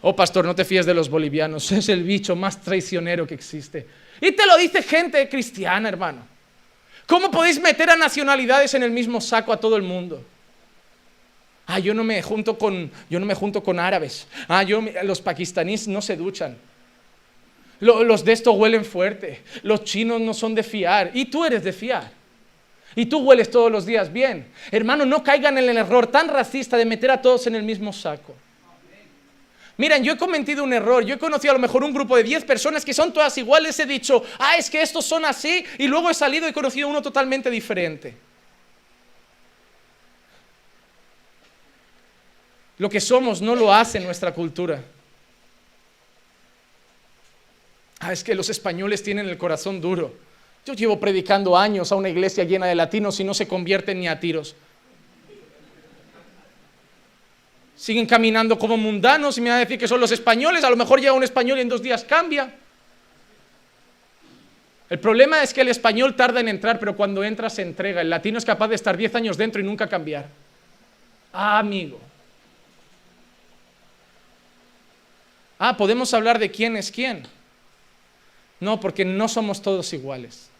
[0.00, 3.86] Oh, pastor, no te fíes de los bolivianos, es el bicho más traicionero que existe.
[4.20, 6.26] Y te lo dice gente cristiana, hermano.
[7.06, 10.22] ¿Cómo podéis meter a nacionalidades en el mismo saco a todo el mundo?
[11.66, 14.26] Ah, yo no me junto con, yo no me junto con árabes.
[14.46, 16.56] Ah, yo, los pakistaníes no se duchan.
[17.80, 19.42] Los de esto huelen fuerte.
[19.62, 21.10] Los chinos no son de fiar.
[21.14, 22.10] Y tú eres de fiar.
[22.94, 24.48] Y tú hueles todos los días bien.
[24.70, 27.92] Hermano, no caigan en el error tan racista de meter a todos en el mismo
[27.92, 28.34] saco.
[29.78, 31.04] Miren, yo he cometido un error.
[31.04, 33.78] Yo he conocido a lo mejor un grupo de 10 personas que son todas iguales.
[33.78, 35.64] He dicho, ah, es que estos son así.
[35.78, 38.16] Y luego he salido y he conocido uno totalmente diferente.
[42.78, 44.82] Lo que somos no lo hace nuestra cultura.
[48.00, 50.12] Ah, es que los españoles tienen el corazón duro.
[50.66, 54.08] Yo llevo predicando años a una iglesia llena de latinos y no se convierten ni
[54.08, 54.56] a tiros.
[57.78, 60.76] Siguen caminando como mundanos y me van a decir que son los españoles, a lo
[60.76, 62.52] mejor llega un español y en dos días cambia.
[64.90, 68.00] El problema es que el español tarda en entrar, pero cuando entra se entrega.
[68.00, 70.26] El latino es capaz de estar diez años dentro y nunca cambiar.
[71.32, 72.00] Ah, amigo.
[75.58, 77.28] Ah, podemos hablar de quién es quién.
[78.58, 80.50] No, porque no somos todos iguales.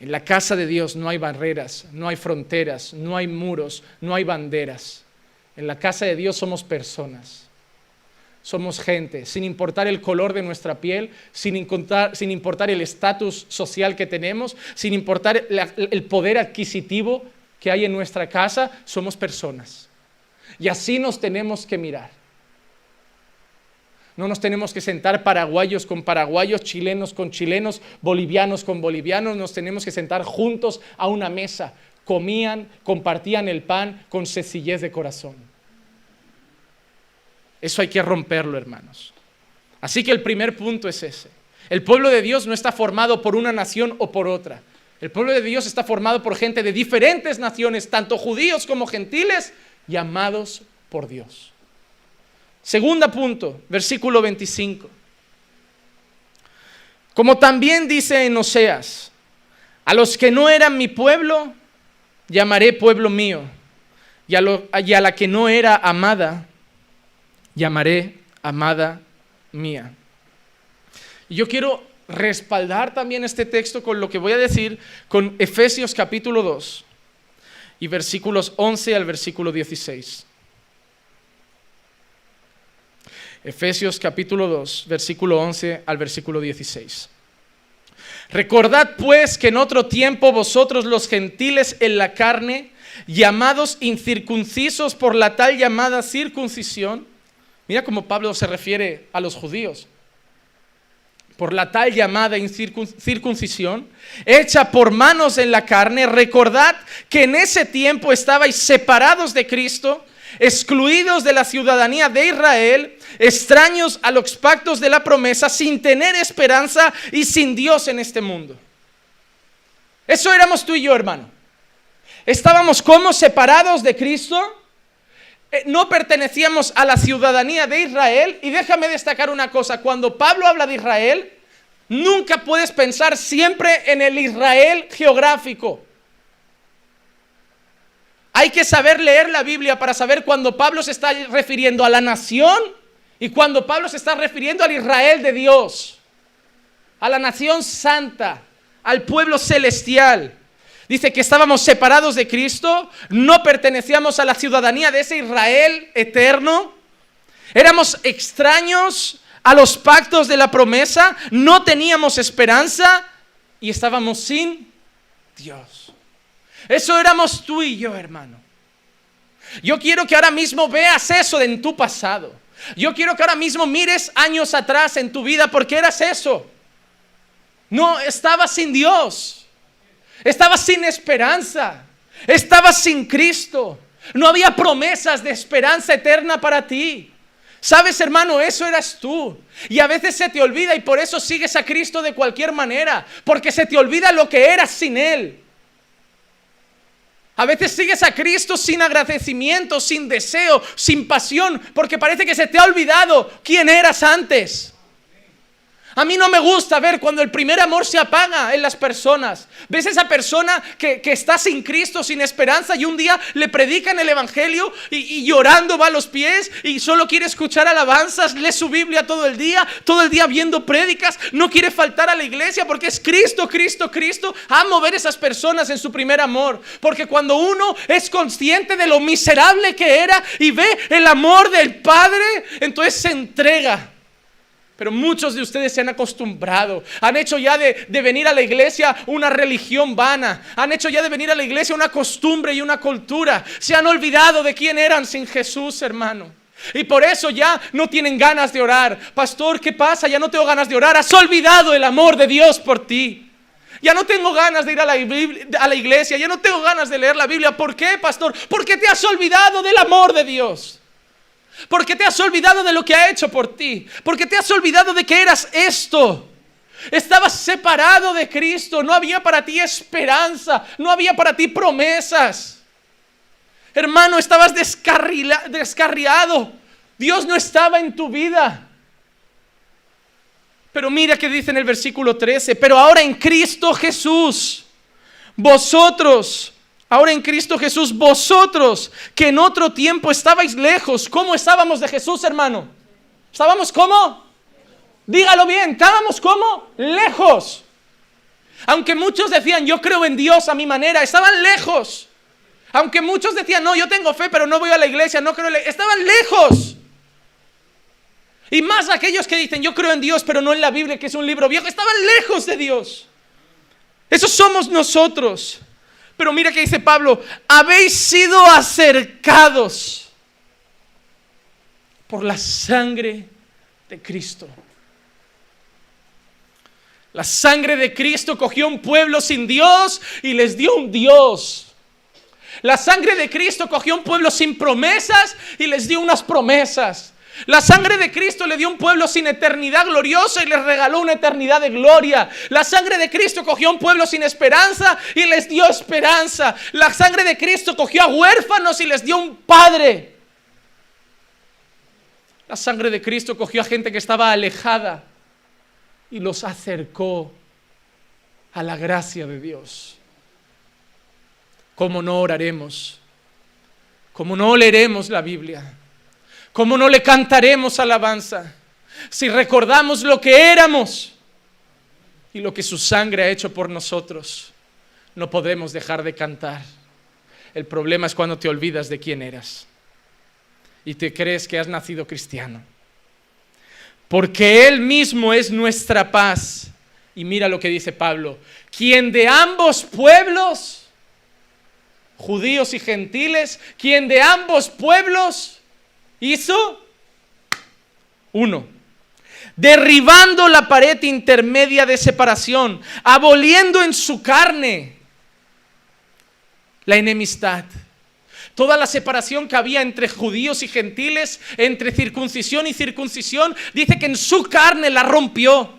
[0.00, 4.14] En la casa de Dios no hay barreras, no hay fronteras, no hay muros, no
[4.14, 5.03] hay banderas.
[5.56, 7.48] En la casa de Dios somos personas,
[8.42, 14.06] somos gente, sin importar el color de nuestra piel, sin importar, el estatus social que
[14.06, 17.24] tenemos, sin importar el poder adquisitivo
[17.60, 19.88] que hay en nuestra casa, somos personas.
[20.58, 22.10] Y así nos tenemos que mirar.
[24.16, 29.52] No nos tenemos que sentar paraguayos con paraguayos, chilenos con chilenos, bolivianos con bolivianos, nos
[29.52, 35.36] tenemos que sentar juntos a una mesa comían, compartían el pan con sencillez de corazón.
[37.60, 39.14] Eso hay que romperlo, hermanos.
[39.80, 41.30] Así que el primer punto es ese.
[41.70, 44.62] El pueblo de Dios no está formado por una nación o por otra.
[45.00, 49.52] El pueblo de Dios está formado por gente de diferentes naciones, tanto judíos como gentiles,
[49.86, 51.52] llamados por Dios.
[52.62, 54.88] Segunda punto, versículo 25.
[57.14, 59.12] Como también dice en Oseas,
[59.84, 61.54] a los que no eran mi pueblo,
[62.28, 63.42] llamaré pueblo mío,
[64.26, 64.42] y a,
[64.80, 66.46] y a la que no era amada,
[67.54, 69.00] llamaré amada
[69.52, 69.92] mía.
[71.28, 75.94] Y yo quiero respaldar también este texto con lo que voy a decir con Efesios
[75.94, 76.84] capítulo 2
[77.80, 80.26] y versículos 11 al versículo 16.
[83.44, 87.10] Efesios capítulo 2, versículo 11 al versículo 16.
[88.34, 92.72] Recordad pues que en otro tiempo vosotros los gentiles en la carne,
[93.06, 97.06] llamados incircuncisos por la tal llamada circuncisión,
[97.68, 99.86] mira cómo Pablo se refiere a los judíos,
[101.36, 102.36] por la tal llamada
[102.98, 103.86] circuncisión,
[104.26, 106.74] hecha por manos en la carne, recordad
[107.08, 110.04] que en ese tiempo estabais separados de Cristo,
[110.38, 116.14] excluidos de la ciudadanía de Israel, extraños a los pactos de la promesa, sin tener
[116.16, 118.56] esperanza y sin Dios en este mundo.
[120.06, 121.30] Eso éramos tú y yo, hermano.
[122.26, 124.40] Estábamos como separados de Cristo,
[125.50, 128.38] eh, no pertenecíamos a la ciudadanía de Israel.
[128.42, 131.32] Y déjame destacar una cosa, cuando Pablo habla de Israel,
[131.88, 135.84] nunca puedes pensar siempre en el Israel geográfico.
[138.36, 142.00] Hay que saber leer la Biblia para saber cuando Pablo se está refiriendo a la
[142.00, 142.58] nación
[143.20, 146.00] y cuando Pablo se está refiriendo al Israel de Dios,
[146.98, 148.42] a la nación santa,
[148.82, 150.36] al pueblo celestial.
[150.88, 156.74] Dice que estábamos separados de Cristo, no pertenecíamos a la ciudadanía de ese Israel eterno,
[157.54, 163.06] éramos extraños a los pactos de la promesa, no teníamos esperanza
[163.60, 164.72] y estábamos sin
[165.36, 165.83] Dios.
[166.68, 168.38] Eso éramos tú y yo, hermano.
[169.62, 172.34] Yo quiero que ahora mismo veas eso en tu pasado.
[172.76, 176.50] Yo quiero que ahora mismo mires años atrás en tu vida porque eras eso.
[177.70, 179.46] No, estabas sin Dios.
[180.22, 181.84] Estabas sin esperanza.
[182.26, 183.78] Estabas sin Cristo.
[184.12, 187.10] No había promesas de esperanza eterna para ti.
[187.60, 189.38] Sabes, hermano, eso eras tú.
[189.68, 193.06] Y a veces se te olvida y por eso sigues a Cristo de cualquier manera.
[193.24, 195.43] Porque se te olvida lo que eras sin Él.
[197.36, 202.46] A veces sigues a Cristo sin agradecimiento, sin deseo, sin pasión, porque parece que se
[202.46, 204.73] te ha olvidado quién eras antes.
[205.96, 209.46] A mí no me gusta ver cuando el primer amor se apaga en las personas.
[209.68, 214.08] Ves esa persona que, está sin Cristo, sin esperanza, y un día le predican el
[214.08, 218.68] Evangelio y, y, llorando va a los pies y solo quiere escuchar alabanzas, lee su
[218.68, 222.66] Biblia todo el día, todo el día viendo prédicas, no quiere faltar a la iglesia
[222.66, 224.34] porque es Cristo, Cristo, Cristo.
[224.48, 228.98] Amo ver esas personas en su primer amor, porque cuando uno es consciente de lo
[228.98, 232.24] miserable que era y ve el amor del Padre,
[232.60, 233.93] entonces se entrega
[234.76, 238.94] pero muchos de ustedes se han acostumbrado, han hecho ya de, venir a la iglesia
[239.06, 242.80] una religión vana, han hecho ya de venir a la iglesia una costumbre y una
[242.80, 246.32] cultura, se han olvidado de quién eran sin Jesús, hermano.
[246.72, 248.98] Y por eso ya no tienen ganas de orar.
[249.12, 250.08] Pastor, ¿qué pasa?
[250.08, 250.96] Ya no tengo ganas de orar.
[250.96, 253.30] Has olvidado el amor de Dios por ti.
[253.82, 256.16] Ya no tengo ganas de ir a la, a la iglesia.
[256.16, 257.54] Ya no tengo ganas de leer la Biblia.
[257.54, 258.34] ¿Por qué, pastor?
[258.48, 260.80] Porque te has olvidado del amor de Dios.
[261.68, 263.86] Porque te has olvidado de lo que ha hecho por ti.
[264.02, 266.28] Porque te has olvidado de que eras esto.
[266.90, 268.82] Estabas separado de Cristo.
[268.82, 270.64] No había para ti esperanza.
[270.78, 272.60] No había para ti promesas.
[273.72, 276.52] Hermano, estabas descarriado.
[276.98, 278.68] Dios no estaba en tu vida.
[280.72, 282.56] Pero mira que dice en el versículo 13.
[282.56, 284.64] Pero ahora en Cristo Jesús.
[285.36, 286.53] Vosotros
[286.88, 292.22] Ahora en Cristo Jesús, vosotros que en otro tiempo estabais lejos, ¿cómo estábamos de Jesús,
[292.24, 292.68] hermano?
[293.32, 294.24] ¿Estábamos cómo?
[295.06, 297.64] Dígalo bien, estábamos como lejos.
[298.66, 302.08] Aunque muchos decían, yo creo en Dios a mi manera, estaban lejos.
[302.72, 305.48] Aunque muchos decían, no, yo tengo fe, pero no voy a la iglesia, no creo
[305.48, 305.58] en la...
[305.60, 306.76] Estaban lejos.
[308.50, 311.06] Y más aquellos que dicen, yo creo en Dios, pero no en la Biblia, que
[311.06, 313.06] es un libro viejo, estaban lejos de Dios.
[314.10, 315.60] Esos somos nosotros.
[316.16, 320.12] Pero mira que dice Pablo, habéis sido acercados
[322.06, 323.28] por la sangre
[323.88, 324.48] de Cristo.
[327.14, 331.74] La sangre de Cristo cogió un pueblo sin Dios y les dio un Dios.
[332.62, 337.13] La sangre de Cristo cogió un pueblo sin promesas y les dio unas promesas.
[337.46, 341.14] La sangre de Cristo le dio un pueblo sin eternidad gloriosa y les regaló una
[341.14, 342.28] eternidad de gloria.
[342.48, 346.54] La sangre de Cristo cogió a un pueblo sin esperanza y les dio esperanza.
[346.72, 350.14] La sangre de Cristo cogió a huérfanos y les dio un padre.
[352.48, 355.02] La sangre de Cristo cogió a gente que estaba alejada
[356.10, 357.32] y los acercó
[358.52, 359.96] a la gracia de Dios.
[361.74, 363.00] ¿Cómo no oraremos?
[364.12, 365.74] ¿Cómo no leeremos la Biblia?
[366.54, 368.54] ¿Cómo no le cantaremos alabanza?
[369.10, 371.12] Si recordamos lo que éramos
[372.32, 374.52] y lo que su sangre ha hecho por nosotros,
[375.16, 376.62] no podemos dejar de cantar.
[377.54, 379.66] El problema es cuando te olvidas de quién eras
[380.84, 382.62] y te crees que has nacido cristiano.
[384.06, 386.70] Porque Él mismo es nuestra paz.
[387.16, 388.38] Y mira lo que dice Pablo,
[388.70, 390.86] quien de ambos pueblos,
[392.16, 395.53] judíos y gentiles, quien de ambos pueblos
[396.32, 396.80] hizo
[398.32, 398.66] uno.
[399.56, 404.96] Derribando la pared intermedia de separación, aboliendo en su carne
[406.84, 407.64] la enemistad.
[408.54, 414.06] Toda la separación que había entre judíos y gentiles, entre circuncisión y circuncisión, dice que
[414.06, 415.72] en su carne la rompió.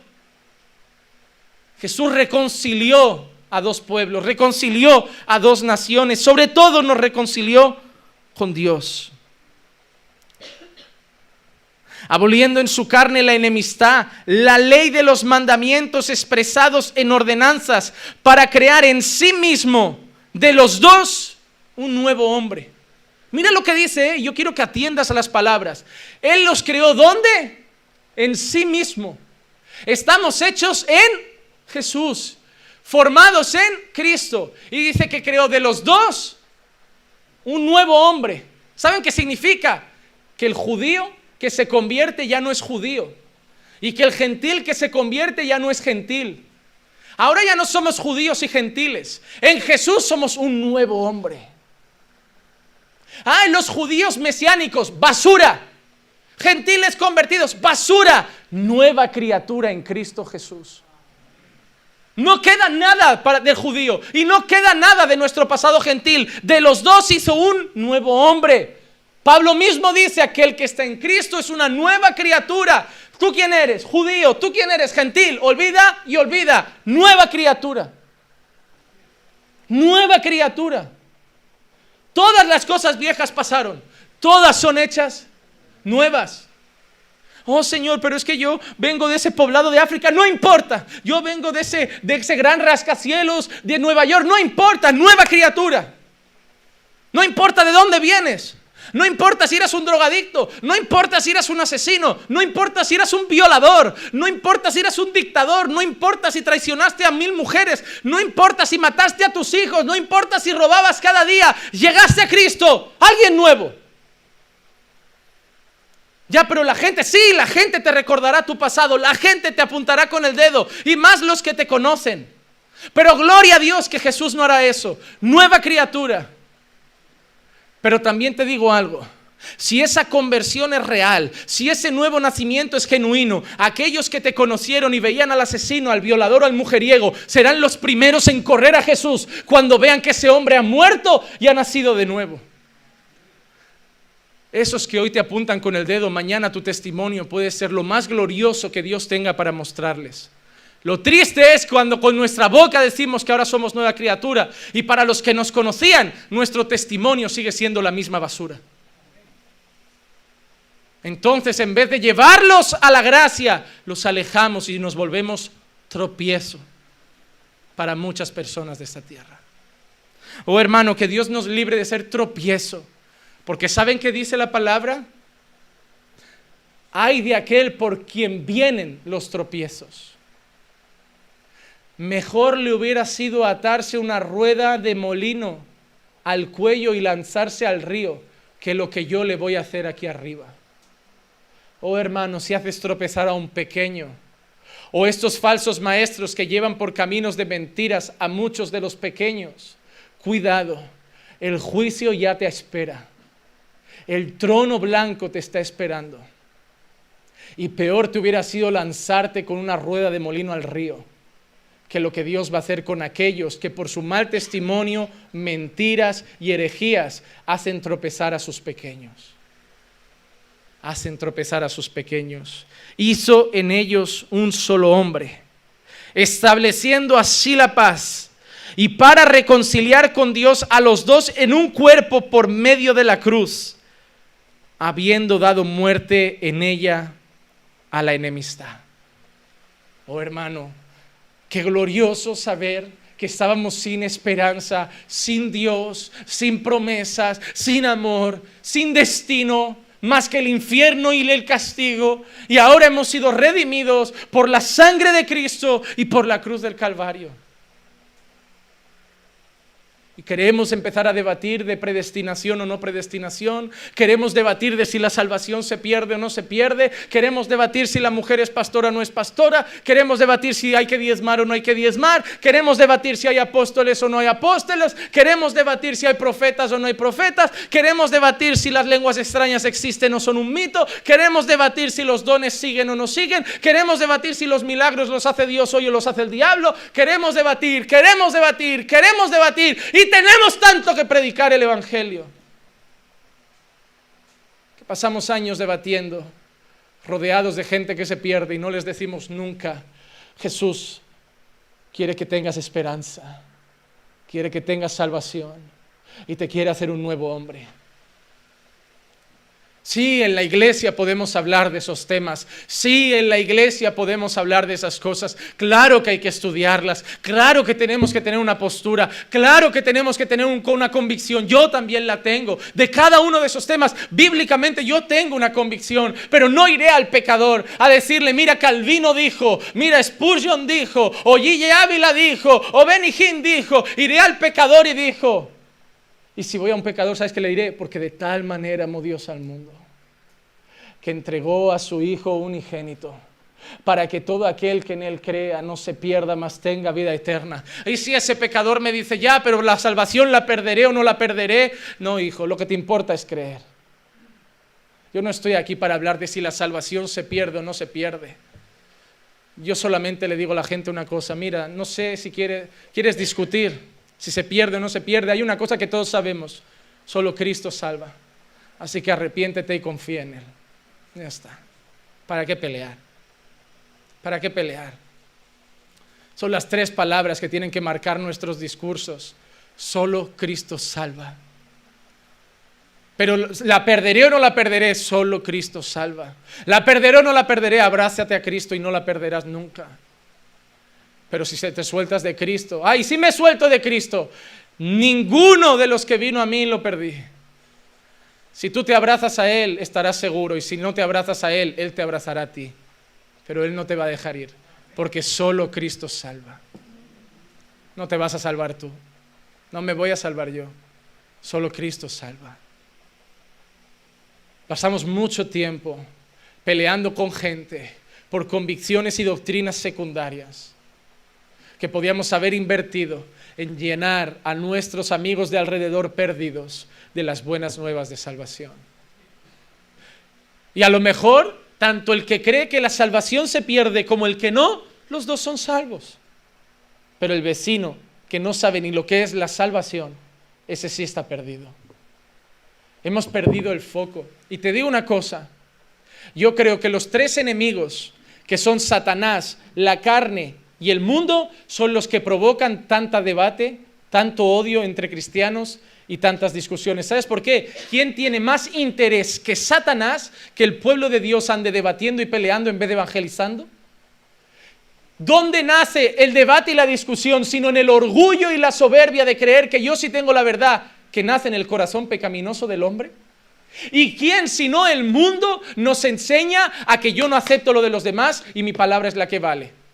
[1.79, 7.77] Jesús reconcilió a dos pueblos, reconcilió a dos naciones, sobre todo nos reconcilió
[8.33, 9.11] con Dios
[12.07, 17.93] aboliendo en su carne la enemistad, la ley de los mandamientos expresados en ordenanzas,
[18.23, 19.99] para crear en sí mismo
[20.33, 21.37] de los dos
[21.75, 22.71] un nuevo hombre.
[23.31, 24.21] Mira lo que dice, ¿eh?
[24.21, 25.83] yo quiero que atiendas a las palabras.
[26.21, 27.65] Él los creó ¿dónde?
[28.15, 29.17] En sí mismo.
[29.85, 31.35] Estamos hechos en
[31.67, 32.37] Jesús,
[32.81, 34.53] formados en Cristo.
[34.71, 36.37] Y dice que creó de los dos
[37.43, 38.45] un nuevo hombre.
[38.75, 39.83] ¿Saben qué significa?
[40.37, 41.11] Que el judío
[41.45, 43.13] que se convierte ya no es judío.
[43.79, 46.43] Y que el gentil que se convierte ya no es gentil.
[47.17, 49.21] Ahora ya no somos judíos y gentiles.
[49.41, 51.37] En Jesús somos un nuevo hombre.
[53.23, 55.61] Ah, los judíos mesiánicos, basura.
[56.39, 58.27] Gentiles convertidos, basura.
[58.49, 60.81] Nueva criatura en Cristo Jesús.
[62.15, 66.27] No queda nada para, del judío y no queda nada de nuestro pasado gentil.
[66.41, 68.84] De los dos hizo un nuevo hombre.
[69.25, 72.87] Pablo mismo dice, aquel que está en Cristo es una nueva criatura.
[73.17, 73.83] ¿Tú quién eres?
[73.83, 74.35] Judío.
[74.35, 74.93] ¿Tú quién eres?
[74.93, 75.39] Gentil.
[75.41, 76.75] Olvida y olvida.
[76.85, 77.91] Nueva criatura.
[79.67, 80.91] Nueva criatura.
[82.13, 83.81] Todas las cosas viejas pasaron.
[84.19, 85.25] Todas son hechas
[85.83, 86.47] nuevas.
[87.45, 90.85] Oh Señor, pero es que yo vengo de ese poblado de África, no importa.
[91.03, 95.95] Yo vengo de ese, de ese gran rascacielos de Nueva York, no importa, nueva criatura.
[97.11, 98.57] No importa de dónde vienes.
[98.93, 102.95] No importa si eras un drogadicto, no importa si eras un asesino, no importa si
[102.95, 107.33] eras un violador, no importa si eras un dictador, no importa si traicionaste a mil
[107.33, 112.21] mujeres, no importa si mataste a tus hijos, no importa si robabas cada día, llegaste
[112.21, 113.73] a Cristo, alguien nuevo.
[116.27, 120.09] Ya, pero la gente, sí, la gente te recordará tu pasado, la gente te apuntará
[120.09, 122.33] con el dedo, y más los que te conocen.
[122.93, 124.99] Pero gloria a Dios que Jesús no hará eso.
[125.21, 126.29] Nueva criatura.
[127.85, 129.05] Pero también te digo algo.
[129.57, 134.95] Si esa conversión es real, si ese nuevo nacimiento es genuino, aquellos que te conocieron
[134.95, 139.27] y veían al asesino, al violador al mujeriego, serán los primeros en correr a Jesús
[139.45, 142.41] cuando vean que ese hombre ha muerto y ha nacido de nuevo.
[144.51, 148.07] Esos que hoy te apuntan con el dedo, mañana tu testimonio puede ser lo más
[148.07, 150.31] glorioso que Dios tenga para mostrarles.
[150.85, 155.03] Lo triste es cuando con nuestra boca decimos que ahora somos nueva criatura y para
[155.03, 158.59] los que nos conocían, nuestro testimonio sigue siendo la misma basura.
[161.01, 165.49] Entonces, en vez de llevarlos a la gracia, los alejamos y nos volvemos
[165.87, 166.59] tropiezo
[167.75, 169.39] para muchas personas de esta tierra.
[170.45, 172.85] Oh hermano, que Dios nos libre de ser tropiezo,
[173.43, 175.03] porque ¿saben qué dice la palabra?
[176.91, 180.14] Hay de aquel por quien vienen los tropiezos.
[181.97, 185.59] Mejor le hubiera sido atarse una rueda de molino
[186.25, 188.21] al cuello y lanzarse al río
[188.59, 190.47] que lo que yo le voy a hacer aquí arriba.
[191.79, 194.07] Oh hermano, si haces tropezar a un pequeño,
[194.91, 199.77] o estos falsos maestros que llevan por caminos de mentiras a muchos de los pequeños,
[200.21, 200.81] cuidado,
[201.39, 203.07] el juicio ya te espera.
[204.07, 206.19] El trono blanco te está esperando.
[207.57, 211.03] Y peor te hubiera sido lanzarte con una rueda de molino al río
[211.95, 216.25] que lo que Dios va a hacer con aquellos que por su mal testimonio, mentiras
[216.41, 219.33] y herejías hacen tropezar a sus pequeños.
[220.81, 222.67] hacen tropezar a sus pequeños.
[222.97, 225.39] Hizo en ellos un solo hombre,
[226.13, 228.29] estableciendo así la paz
[228.75, 233.21] y para reconciliar con Dios a los dos en un cuerpo por medio de la
[233.21, 233.77] cruz,
[234.79, 237.13] habiendo dado muerte en ella
[237.89, 238.79] a la enemistad.
[240.07, 240.73] Oh hermano,
[241.55, 249.77] qué glorioso saber que estábamos sin esperanza, sin Dios, sin promesas, sin amor, sin destino,
[250.01, 252.25] más que el infierno y el castigo.
[252.49, 256.75] Y ahora hemos sido redimidos por la sangre de Cristo y por la cruz del
[256.75, 257.44] Calvario.
[260.17, 263.69] Y queremos empezar a debatir de predestinación o no predestinación.
[263.95, 266.89] Queremos debatir de si la salvación se pierde o no se pierde.
[267.09, 269.67] Queremos debatir si la mujer es pastora o no es pastora.
[269.83, 272.23] Queremos debatir si hay que diezmar o no hay que diezmar.
[272.39, 274.95] Queremos debatir si hay apóstoles o no hay apóstoles.
[275.11, 277.51] Queremos debatir si hay profetas o no hay profetas.
[277.69, 280.87] Queremos debatir si las lenguas extrañas existen o son un mito.
[281.03, 283.43] Queremos debatir si los dones siguen o no siguen.
[283.59, 286.73] Queremos debatir si los milagros los hace Dios hoy o los hace el diablo.
[286.93, 289.77] Queremos debatir, queremos debatir, queremos debatir.
[289.91, 292.25] Y tenemos tanto que predicar el Evangelio.
[294.77, 296.25] Que pasamos años debatiendo,
[297.05, 299.83] rodeados de gente que se pierde y no les decimos nunca,
[300.37, 301.01] Jesús
[301.93, 303.41] quiere que tengas esperanza,
[304.29, 305.53] quiere que tengas salvación
[306.27, 307.67] y te quiere hacer un nuevo hombre.
[309.87, 312.47] Sí, en la iglesia podemos hablar de esos temas.
[312.65, 315.37] Sí, en la iglesia podemos hablar de esas cosas.
[315.57, 317.05] Claro que hay que estudiarlas.
[317.21, 319.11] Claro que tenemos que tener una postura.
[319.29, 321.47] Claro que tenemos que tener una convicción.
[321.47, 322.57] Yo también la tengo.
[322.73, 326.15] De cada uno de esos temas, bíblicamente yo tengo una convicción.
[326.31, 331.71] Pero no iré al pecador a decirle, mira, Calvino dijo, mira, Spurgeon dijo, o Gille
[331.71, 333.11] Ávila dijo, o Benny
[333.43, 333.85] dijo.
[333.97, 335.51] Iré al pecador y dijo,
[336.35, 337.71] y si voy a un pecador, ¿sabes qué le diré?
[337.71, 339.71] Porque de tal manera amó Dios al mundo,
[340.99, 343.15] que entregó a su Hijo unigénito,
[343.83, 347.63] para que todo aquel que en Él crea no se pierda, mas tenga vida eterna.
[347.85, 351.17] Y si ese pecador me dice, ya, pero la salvación la perderé o no la
[351.17, 353.61] perderé, no, hijo, lo que te importa es creer.
[355.13, 357.87] Yo no estoy aquí para hablar de si la salvación se pierde o no se
[357.87, 358.35] pierde.
[359.55, 363.94] Yo solamente le digo a la gente una cosa, mira, no sé si quieres discutir
[364.17, 366.63] si se pierde o no se pierde, hay una cosa que todos sabemos,
[367.05, 368.13] solo Cristo salva.
[368.79, 370.43] Así que arrepiéntete y confía en Él.
[371.15, 371.57] Ya está.
[372.27, 372.95] ¿Para qué pelear?
[374.21, 374.93] ¿Para qué pelear?
[376.35, 379.35] Son las tres palabras que tienen que marcar nuestros discursos.
[379.77, 381.35] Solo Cristo salva.
[383.15, 386.33] Pero la perderé o no la perderé, solo Cristo salva.
[386.65, 389.87] La perderé o no la perderé, abrázate a Cristo y no la perderás nunca.
[391.29, 394.29] Pero si te sueltas de Cristo, ay, si me suelto de Cristo,
[394.77, 397.15] ninguno de los que vino a mí lo perdí.
[398.53, 401.73] Si tú te abrazas a Él, estarás seguro, y si no te abrazas a Él,
[401.77, 402.71] Él te abrazará a ti.
[403.47, 404.51] Pero Él no te va a dejar ir,
[404.95, 406.61] porque solo Cristo salva.
[407.95, 408.91] No te vas a salvar tú,
[409.71, 410.65] no me voy a salvar yo,
[411.41, 412.57] solo Cristo salva.
[414.67, 415.99] Pasamos mucho tiempo
[416.63, 417.93] peleando con gente
[418.29, 420.74] por convicciones y doctrinas secundarias
[421.79, 423.25] que podíamos haber invertido
[423.57, 428.71] en llenar a nuestros amigos de alrededor perdidos de las buenas nuevas de salvación.
[430.73, 434.37] Y a lo mejor, tanto el que cree que la salvación se pierde como el
[434.37, 436.17] que no, los dos son salvos.
[437.19, 437.97] Pero el vecino
[438.27, 440.13] que no sabe ni lo que es la salvación,
[440.67, 441.69] ese sí está perdido.
[443.03, 444.25] Hemos perdido el foco.
[444.49, 445.49] Y te digo una cosa,
[446.33, 448.13] yo creo que los tres enemigos,
[448.47, 454.45] que son Satanás, la carne y el mundo son los que provocan tanta debate, tanto
[454.45, 457.07] odio entre cristianos y tantas discusiones.
[457.07, 457.71] ¿Sabes por qué?
[457.89, 462.69] ¿Quién tiene más interés que Satanás que el pueblo de Dios ande debatiendo y peleando
[462.69, 463.67] en vez de evangelizando?
[465.17, 469.37] ¿Dónde nace el debate y la discusión sino en el orgullo y la soberbia de
[469.37, 473.11] creer que yo sí tengo la verdad que nace en el corazón pecaminoso del hombre?
[473.91, 478.03] ¿Y quién sino el mundo nos enseña a que yo no acepto lo de los
[478.03, 479.84] demás y mi palabra es la que vale?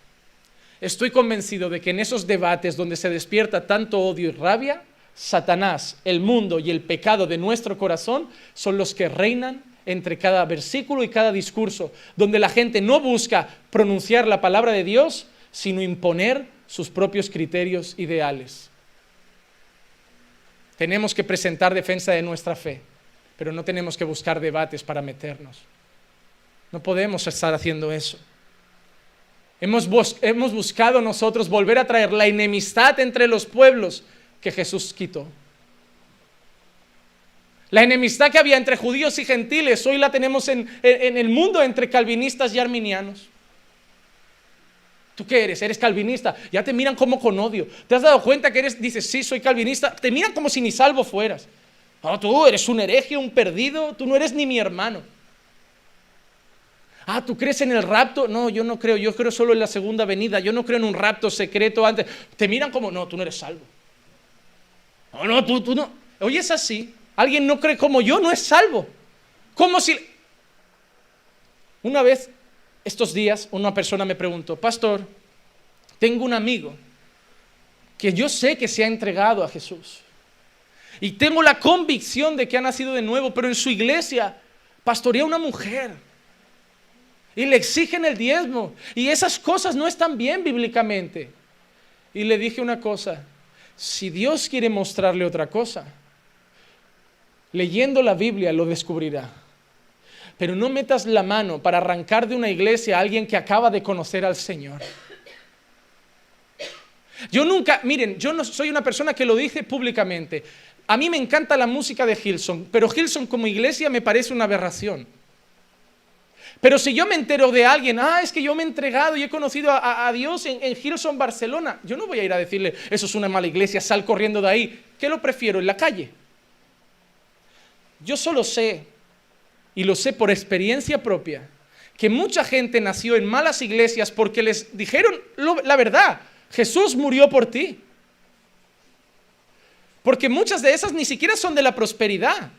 [0.82, 4.82] Estoy convencido de que en esos debates donde se despierta tanto odio y rabia,
[5.14, 10.44] Satanás, el mundo y el pecado de nuestro corazón son los que reinan entre cada
[10.44, 15.80] versículo y cada discurso, donde la gente no busca pronunciar la palabra de Dios, sino
[15.80, 18.68] imponer sus propios criterios ideales.
[20.76, 22.80] Tenemos que presentar defensa de nuestra fe,
[23.36, 25.60] pero no tenemos que buscar debates para meternos.
[26.72, 28.18] No podemos estar haciendo eso.
[29.62, 34.02] Hemos, buscado nosotros volver a traer la enemistad entre los pueblos
[34.40, 35.28] que Jesús quitó.
[37.70, 41.62] La enemistad que había entre judíos y gentiles, hoy la tenemos en, en el mundo
[41.62, 43.28] entre calvinistas y arminianos.
[45.14, 45.62] ¿Tú qué eres?
[45.62, 46.34] ¿Eres calvinista?
[46.50, 47.68] Ya te miran como con odio.
[47.86, 49.94] ¿Te has dado cuenta que eres, dices, sí, soy calvinista?
[49.94, 51.46] Te miran como si ni salvo fueras.
[52.00, 55.02] Oh, tú eres un hereje, un perdido, tú no eres ni mi hermano.
[57.06, 58.28] Ah, ¿tú crees en el rapto?
[58.28, 60.84] No, yo no creo, yo creo solo en la segunda venida, yo no creo en
[60.84, 62.06] un rapto secreto antes.
[62.36, 63.60] Te miran como, no, tú no eres salvo.
[65.12, 65.90] No, no, tú, tú no.
[66.20, 66.94] Oye, es así.
[67.16, 68.86] Alguien no cree como yo, no es salvo.
[69.54, 69.98] Como si...
[71.82, 72.30] Una vez
[72.84, 75.06] estos días una persona me preguntó, pastor,
[75.98, 76.74] tengo un amigo
[77.98, 80.00] que yo sé que se ha entregado a Jesús.
[81.00, 84.36] Y tengo la convicción de que ha nacido de nuevo, pero en su iglesia
[84.84, 85.92] pastorea una mujer.
[87.34, 88.74] Y le exigen el diezmo.
[88.94, 91.30] Y esas cosas no están bien bíblicamente.
[92.14, 93.24] Y le dije una cosa,
[93.76, 95.86] si Dios quiere mostrarle otra cosa,
[97.52, 99.30] leyendo la Biblia lo descubrirá.
[100.36, 103.82] Pero no metas la mano para arrancar de una iglesia a alguien que acaba de
[103.82, 104.80] conocer al Señor.
[107.30, 110.42] Yo nunca, miren, yo no soy una persona que lo dice públicamente.
[110.86, 114.44] A mí me encanta la música de Hilson, pero Hilson como iglesia me parece una
[114.44, 115.06] aberración.
[116.62, 119.24] Pero si yo me entero de alguien, ah, es que yo me he entregado y
[119.24, 123.06] he conocido a, Dios en, Hilson, Barcelona, yo no voy a ir a decirle, eso
[123.06, 124.84] es una mala iglesia, sal corriendo de ahí.
[124.96, 125.58] ¿Qué lo prefiero?
[125.58, 126.10] En la calle.
[127.98, 128.84] Yo solo sé
[129.74, 131.48] y lo sé por experiencia propia,
[131.96, 135.14] que mucha gente nació en malas iglesias porque les dijeron
[135.64, 136.20] la verdad,
[136.52, 137.80] Jesús murió por ti.
[140.04, 142.52] Porque muchas de esas ni siquiera son de la prosperidad.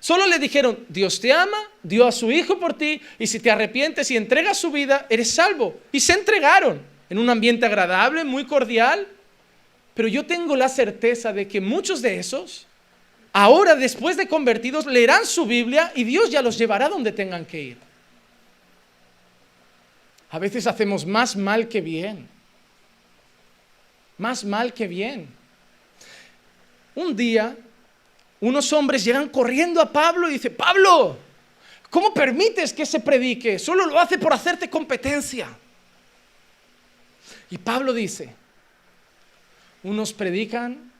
[0.00, 3.50] Solo le dijeron, Dios te ama, dio a su Hijo por ti, y si te
[3.50, 5.78] arrepientes y entregas su vida, eres salvo.
[5.92, 6.80] Y se entregaron
[7.10, 9.06] en un ambiente agradable, muy cordial.
[9.94, 12.66] Pero yo tengo la certeza de que muchos de esos
[13.32, 17.60] ahora después de convertidos leerán su Biblia y Dios ya los llevará donde tengan que
[17.60, 17.76] ir.
[20.30, 22.28] A veces hacemos más mal que bien.
[24.16, 25.28] Más mal que bien.
[26.94, 27.56] Un día,
[28.40, 31.16] unos hombres llegan corriendo a Pablo y dicen, Pablo,
[31.90, 33.58] ¿cómo permites que se predique?
[33.58, 35.48] Solo lo hace por hacerte competencia.
[37.50, 38.32] Y Pablo dice,
[39.82, 40.90] unos predican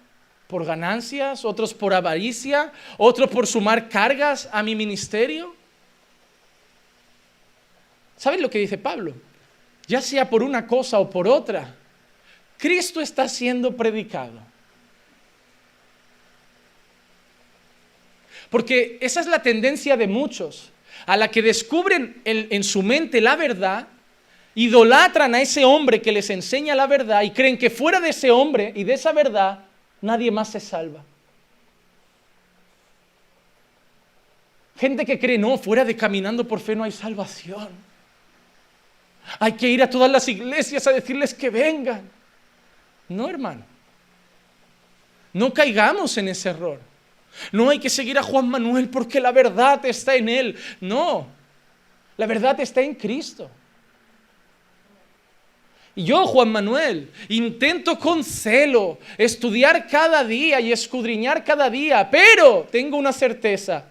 [0.48, 5.54] por ganancias, otros por avaricia, otros por sumar cargas a mi ministerio.
[8.16, 9.14] ¿Saben lo que dice Pablo?
[9.86, 11.74] Ya sea por una cosa o por otra,
[12.58, 14.49] Cristo está siendo predicado.
[18.50, 20.70] Porque esa es la tendencia de muchos,
[21.06, 23.86] a la que descubren en su mente la verdad,
[24.54, 28.30] idolatran a ese hombre que les enseña la verdad y creen que fuera de ese
[28.30, 29.60] hombre y de esa verdad
[30.00, 31.04] nadie más se salva.
[34.76, 37.68] Gente que cree, no, fuera de caminando por fe no hay salvación.
[39.38, 42.08] Hay que ir a todas las iglesias a decirles que vengan.
[43.08, 43.62] No, hermano.
[45.34, 46.80] No caigamos en ese error.
[47.52, 50.56] No hay que seguir a Juan Manuel porque la verdad está en él.
[50.80, 51.26] No,
[52.16, 53.50] la verdad está en Cristo.
[55.94, 62.66] Y yo, Juan Manuel, intento con celo estudiar cada día y escudriñar cada día, pero
[62.70, 63.86] tengo una certeza.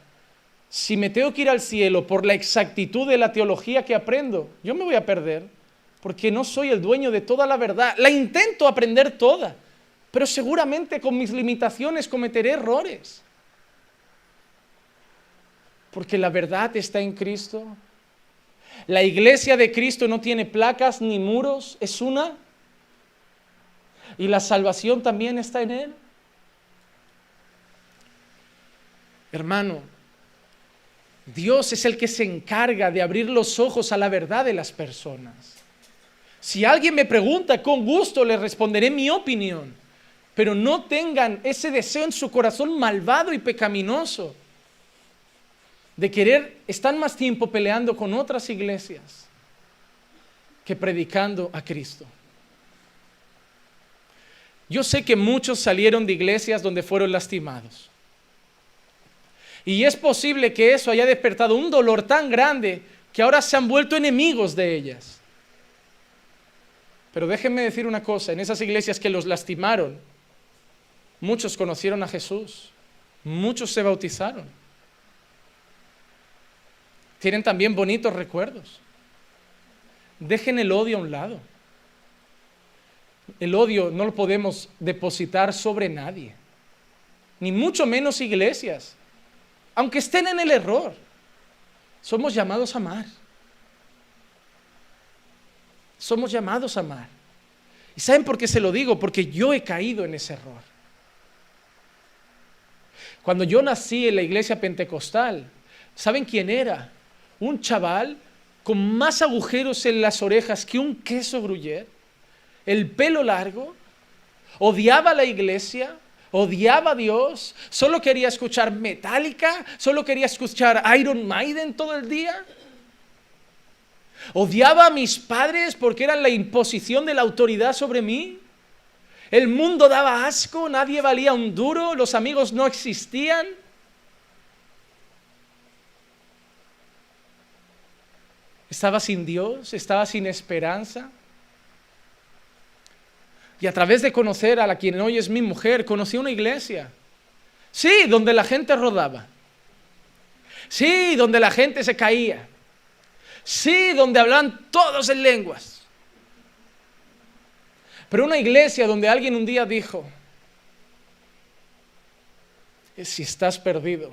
[0.69, 4.49] Si me tengo que ir al cielo por la exactitud de la teología que aprendo,
[4.63, 5.43] yo me voy a perder,
[5.99, 7.95] porque no soy el dueño de toda la verdad.
[7.97, 9.55] La intento aprender toda,
[10.11, 13.23] pero seguramente con mis limitaciones cometeré errores.
[15.91, 17.65] Porque la verdad está en Cristo,
[18.87, 22.35] la iglesia de Cristo no tiene placas ni muros, es una.
[24.17, 25.93] Y la salvación también está en Él.
[29.31, 29.81] Hermano,
[31.25, 34.71] Dios es el que se encarga de abrir los ojos a la verdad de las
[34.71, 35.55] personas.
[36.39, 39.75] Si alguien me pregunta, con gusto le responderé mi opinión,
[40.33, 44.35] pero no tengan ese deseo en su corazón malvado y pecaminoso
[45.99, 49.27] de querer, están más tiempo peleando con otras iglesias
[50.63, 52.05] que predicando a Cristo.
[54.69, 57.89] Yo sé que muchos salieron de iglesias donde fueron lastimados.
[59.65, 62.81] Y es posible que eso haya despertado un dolor tan grande
[63.11, 65.19] que ahora se han vuelto enemigos de ellas.
[67.13, 69.99] Pero déjenme decir una cosa, en esas iglesias que los lastimaron,
[71.19, 72.69] muchos conocieron a Jesús,
[73.25, 74.58] muchos se bautizaron
[77.19, 78.79] tienen también bonitos recuerdos.
[80.19, 81.39] Dejen el odio a un lado.
[83.39, 86.33] El odio no lo podemos depositar sobre nadie,
[87.39, 88.95] ni mucho menos iglesias.
[89.75, 90.93] aunque estén en el error,
[92.01, 93.05] somos llamados a amar.
[95.97, 97.07] Somos llamados a amar.
[97.95, 98.99] ¿Y saben por qué se lo digo?
[98.99, 100.61] Porque yo he caído en ese error.
[103.21, 105.49] Cuando yo nací en la iglesia pentecostal,
[105.95, 106.91] ¿saben quién era?
[107.39, 108.17] Un chaval
[108.63, 111.87] con más agujeros en las orejas que un queso gruyere,
[112.65, 113.75] el pelo largo,
[114.59, 115.95] odiaba la iglesia,
[116.31, 122.43] odiaba a Dios, solo quería escuchar Metallica, solo quería escuchar Iron Maiden todo el día.
[124.33, 128.37] Odiaba a mis padres porque eran la imposición de la autoridad sobre mí.
[129.31, 133.47] El mundo daba asco, nadie valía un duro, los amigos no existían.
[138.69, 141.09] Estaba sin Dios, estaba sin esperanza.
[143.59, 146.91] Y a través de conocer a la quien hoy es mi mujer, conocí una iglesia.
[147.71, 149.27] Sí, donde la gente rodaba.
[150.69, 152.47] Sí, donde la gente se caía.
[153.43, 155.81] Sí, donde hablan todos en lenguas.
[158.09, 160.05] Pero una iglesia donde alguien un día dijo,
[163.03, 164.11] si estás perdido,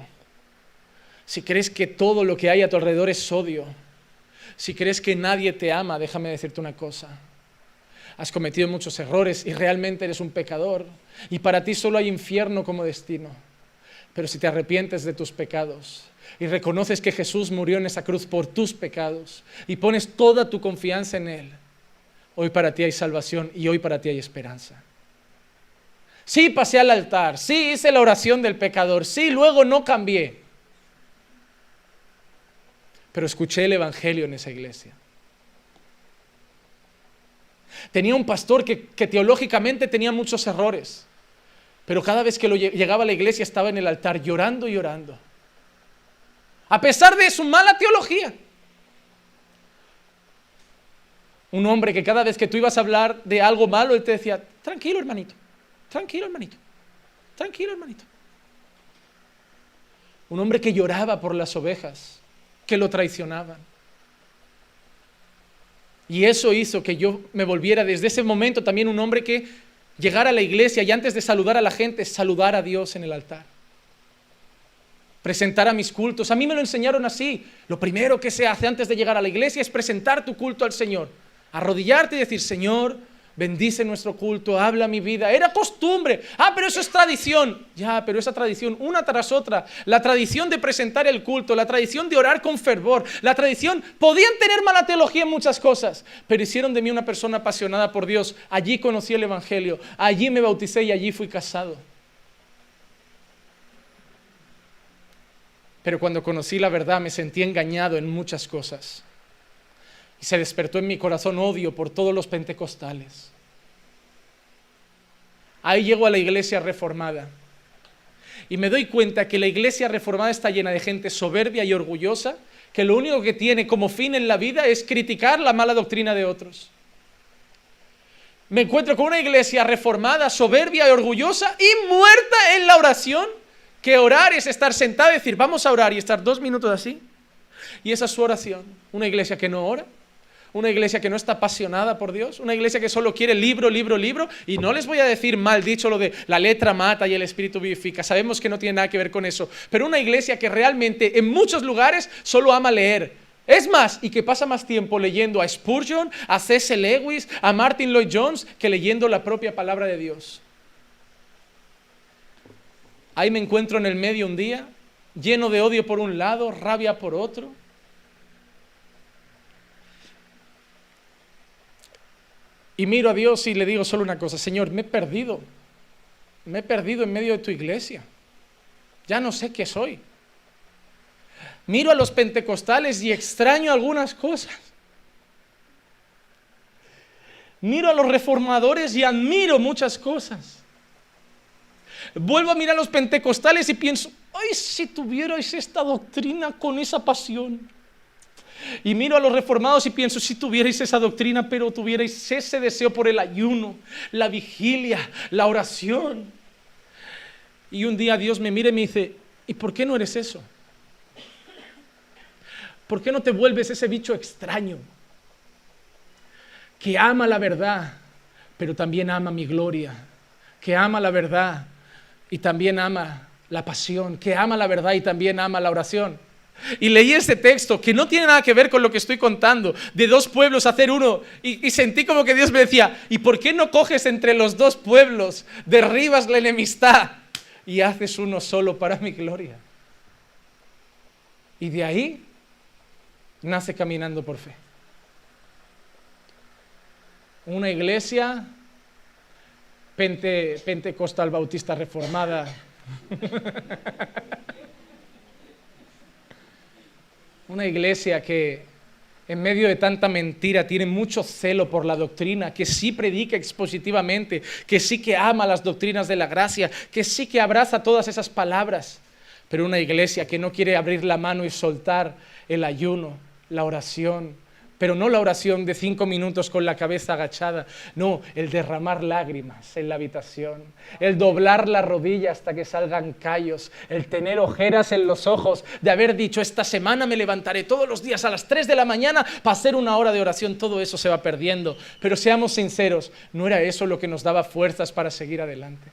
[1.24, 3.66] si crees que todo lo que hay a tu alrededor es odio,
[4.56, 7.08] si crees que nadie te ama, déjame decirte una cosa.
[8.16, 10.86] Has cometido muchos errores y realmente eres un pecador
[11.28, 13.28] y para ti solo hay infierno como destino.
[14.14, 16.04] Pero si te arrepientes de tus pecados
[16.40, 20.62] y reconoces que Jesús murió en esa cruz por tus pecados y pones toda tu
[20.62, 21.52] confianza en Él,
[22.34, 24.82] hoy para ti hay salvación y hoy para ti hay esperanza.
[26.24, 30.40] Sí, pasé al altar, sí, hice la oración del pecador, sí, luego no cambié,
[33.16, 34.92] pero escuché el Evangelio en esa iglesia.
[37.90, 41.06] Tenía un pastor que, teológicamente tenía muchos errores,
[41.86, 45.18] pero cada vez que llegaba a la iglesia estaba en el altar llorando y llorando.
[46.68, 48.34] A pesar de su mala teología.
[51.52, 54.12] Un hombre que cada vez que tú ibas a hablar de algo malo, él te
[54.12, 55.34] decía, tranquilo hermanito,
[55.88, 56.58] tranquilo hermanito,
[57.34, 58.04] tranquilo hermanito.
[60.28, 62.20] Un hombre que lloraba por las ovejas
[62.66, 63.58] que lo traicionaban.
[66.08, 69.46] Y eso hizo que yo me volviera desde ese momento también un hombre que
[69.98, 73.04] llegara a la iglesia y antes de saludar a la gente, saludar a Dios en
[73.04, 73.44] el altar.
[75.22, 76.30] Presentar a mis cultos.
[76.30, 77.44] A mí me lo enseñaron así.
[77.66, 80.64] Lo primero que se hace antes de llegar a la iglesia es presentar tu culto
[80.64, 81.08] al Señor.
[81.50, 82.96] Arrodillarte y decir, Señor,
[83.36, 85.30] bendice nuestro culto, habla mi vida.
[85.30, 86.22] Era costumbre.
[86.38, 87.66] Ah, pero eso es tradición.
[87.76, 92.08] Ya, pero esa tradición, una tras otra, la tradición de presentar el culto, la tradición
[92.08, 96.72] de orar con fervor, la tradición, podían tener mala teología en muchas cosas, pero hicieron
[96.72, 98.34] de mí una persona apasionada por Dios.
[98.48, 101.76] Allí conocí el Evangelio, allí me bauticé y allí fui casado.
[105.82, 109.05] Pero cuando conocí la verdad me sentí engañado en muchas cosas.
[110.20, 113.30] Y se despertó en mi corazón odio por todos los pentecostales.
[115.62, 117.28] Ahí llego a la iglesia reformada.
[118.48, 122.36] Y me doy cuenta que la iglesia reformada está llena de gente soberbia y orgullosa,
[122.72, 126.14] que lo único que tiene como fin en la vida es criticar la mala doctrina
[126.14, 126.70] de otros.
[128.48, 133.26] Me encuentro con una iglesia reformada, soberbia y orgullosa y muerta en la oración,
[133.82, 137.00] que orar es estar sentado y decir, vamos a orar y estar dos minutos así.
[137.82, 138.62] Y esa es su oración.
[138.92, 139.84] Una iglesia que no ora,
[140.58, 143.98] una iglesia que no está apasionada por Dios, una iglesia que solo quiere libro, libro,
[143.98, 144.28] libro.
[144.46, 147.22] Y no les voy a decir mal dicho lo de la letra mata y el
[147.22, 148.02] espíritu vivifica.
[148.02, 149.50] Sabemos que no tiene nada que ver con eso.
[149.70, 153.12] Pero una iglesia que realmente en muchos lugares solo ama leer.
[153.46, 156.76] Es más, y que pasa más tiempo leyendo a Spurgeon, a C.S.
[156.76, 160.40] Lewis, a Martin Lloyd Jones, que leyendo la propia palabra de Dios.
[163.14, 164.66] Ahí me encuentro en el medio un día,
[165.20, 167.52] lleno de odio por un lado, rabia por otro
[172.76, 175.40] Y miro a Dios y le digo solo una cosa, Señor, me he perdido.
[176.44, 178.02] Me he perdido en medio de tu iglesia.
[179.06, 179.98] Ya no sé qué soy.
[181.66, 184.56] Miro a los pentecostales y extraño algunas cosas.
[187.60, 190.62] Miro a los reformadores y admiro muchas cosas.
[192.14, 197.04] Vuelvo a mirar a los pentecostales y pienso, ay, si tuvierais esta doctrina con esa
[197.04, 197.68] pasión.
[198.84, 202.92] Y miro a los reformados y pienso, si tuvierais esa doctrina, pero tuvierais ese deseo
[202.92, 203.76] por el ayuno,
[204.12, 204.98] la vigilia,
[205.30, 206.24] la oración.
[207.70, 209.14] Y un día Dios me mira y me dice,
[209.46, 210.42] ¿y por qué no eres eso?
[212.86, 214.78] ¿Por qué no te vuelves ese bicho extraño
[216.78, 217.94] que ama la verdad,
[218.56, 219.94] pero también ama mi gloria,
[220.60, 221.66] que ama la verdad
[222.30, 226.18] y también ama la pasión, que ama la verdad y también ama la oración.
[226.80, 229.74] Y leí este texto que no tiene nada que ver con lo que estoy contando,
[229.94, 233.52] de dos pueblos hacer uno, y, sentí como que Dios me decía, ¿y por qué
[233.52, 237.12] no coges entre los dos pueblos, derribas la enemistad
[237.64, 239.56] y haces uno solo para mi gloria?
[241.60, 242.24] Y de ahí
[243.42, 244.54] nace caminando por fe.
[247.46, 248.44] Una iglesia
[249.94, 252.46] pente, pentecostal bautista reformada.
[257.48, 258.62] Una iglesia que
[259.28, 264.42] en medio de tanta mentira tiene mucho celo por la doctrina, que sí predica expositivamente,
[264.66, 268.28] que sí que ama las doctrinas de la gracia, que sí que abraza todas esas
[268.28, 269.00] palabras,
[269.48, 272.16] pero una iglesia que no quiere abrir la mano y soltar
[272.48, 273.16] el ayuno,
[273.48, 274.34] la oración,
[274.78, 279.76] pero no la oración de cinco minutos con la cabeza agachada, no, el derramar lágrimas
[279.76, 280.64] en la habitación,
[281.00, 285.90] el doblar la rodilla hasta que salgan callos, el tener ojeras en los ojos, de
[285.90, 289.24] haber dicho, esta semana me levantaré todos los días a las tres de la mañana
[289.42, 291.76] para hacer una hora de oración, todo eso se va perdiendo.
[292.00, 295.90] Pero seamos sinceros, no era eso lo que nos daba fuerzas para seguir adelante.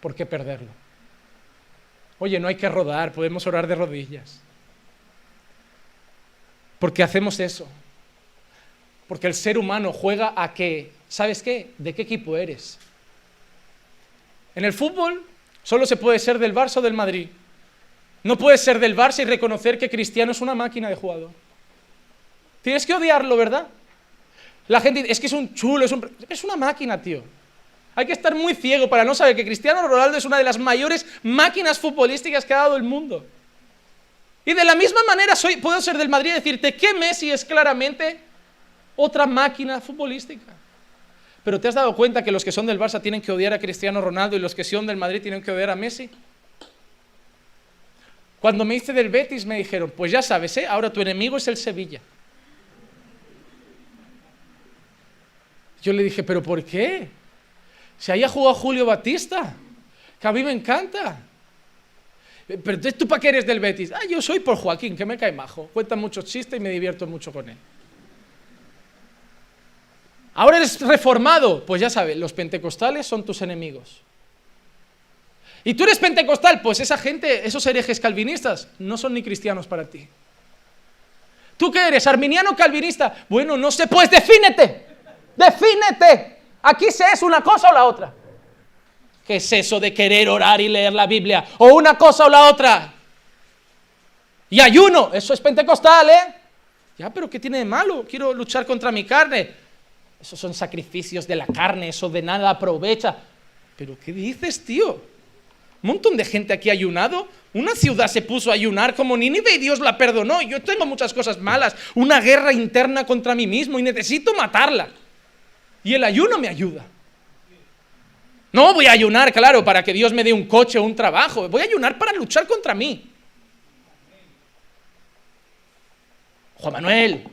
[0.00, 0.70] ¿Por qué perderlo?
[2.18, 4.42] Oye, no hay que rodar, podemos orar de rodillas.
[6.78, 7.66] Porque hacemos eso.
[9.08, 11.70] Porque el ser humano juega a que, ¿sabes qué?
[11.78, 12.78] ¿De qué equipo eres?
[14.54, 15.24] En el fútbol
[15.62, 17.28] solo se puede ser del Barça o del Madrid.
[18.22, 21.30] No puedes ser del Barça y reconocer que Cristiano es una máquina de jugador.
[22.62, 23.68] Tienes que odiarlo, ¿verdad?
[24.66, 25.94] La gente dice, es que es un chulo, es,
[26.28, 27.22] es una máquina, tío.
[27.94, 30.58] Hay que estar muy ciego para no saber que Cristiano Ronaldo es una de las
[30.58, 33.24] mayores máquinas futbolísticas que ha dado el mundo.
[34.48, 37.44] Y de la misma manera soy, puedo ser del Madrid y decirte que Messi es
[37.44, 38.18] claramente
[38.96, 40.54] otra máquina futbolística.
[41.44, 43.58] Pero ¿te has dado cuenta que los que son del Barça tienen que odiar a
[43.58, 46.08] Cristiano Ronaldo y los que son del Madrid tienen que odiar a Messi?
[48.40, 50.66] Cuando me hice del Betis me dijeron, pues ya sabes, ¿eh?
[50.66, 52.00] ahora tu enemigo es el Sevilla.
[55.82, 57.10] Yo le dije, ¿pero por qué?
[57.98, 59.54] Si ahí ha jugado Julio Batista,
[60.18, 61.20] que a mí me encanta.
[62.48, 63.92] Pero entonces, ¿tú para qué eres del Betis?
[63.92, 65.68] Ah, yo soy por Joaquín, que me cae majo.
[65.70, 67.56] Cuenta muchos chistes y me divierto mucho con él.
[70.32, 71.66] Ahora eres reformado.
[71.66, 74.00] Pues ya sabes, los pentecostales son tus enemigos.
[75.62, 76.62] ¿Y tú eres pentecostal?
[76.62, 80.08] Pues esa gente, esos herejes calvinistas, no son ni cristianos para ti.
[81.58, 82.06] ¿Tú qué eres?
[82.06, 83.26] ¿Arminiano o calvinista?
[83.28, 84.86] Bueno, no sé, pues defínete.
[85.36, 86.38] Defínete.
[86.62, 88.14] Aquí se es una cosa o la otra.
[89.28, 91.44] ¿Qué es eso de querer orar y leer la Biblia?
[91.58, 92.94] O una cosa o la otra.
[94.48, 96.34] Y ayuno, eso es pentecostal, ¿eh?
[96.96, 98.06] Ya, pero ¿qué tiene de malo?
[98.08, 99.50] Quiero luchar contra mi carne.
[100.18, 103.18] Esos son sacrificios de la carne, eso de nada aprovecha.
[103.76, 104.92] Pero ¿qué dices, tío?
[104.92, 107.28] Un montón de gente aquí ayunado.
[107.52, 110.40] Una ciudad se puso a ayunar como Nínive y Dios la perdonó.
[110.40, 114.88] Yo tengo muchas cosas malas, una guerra interna contra mí mismo y necesito matarla.
[115.84, 116.86] Y el ayuno me ayuda.
[118.58, 121.48] No voy a ayunar, claro, para que Dios me dé un coche o un trabajo.
[121.48, 123.08] Voy a ayunar para luchar contra mí.
[126.56, 127.24] Juan Manuel,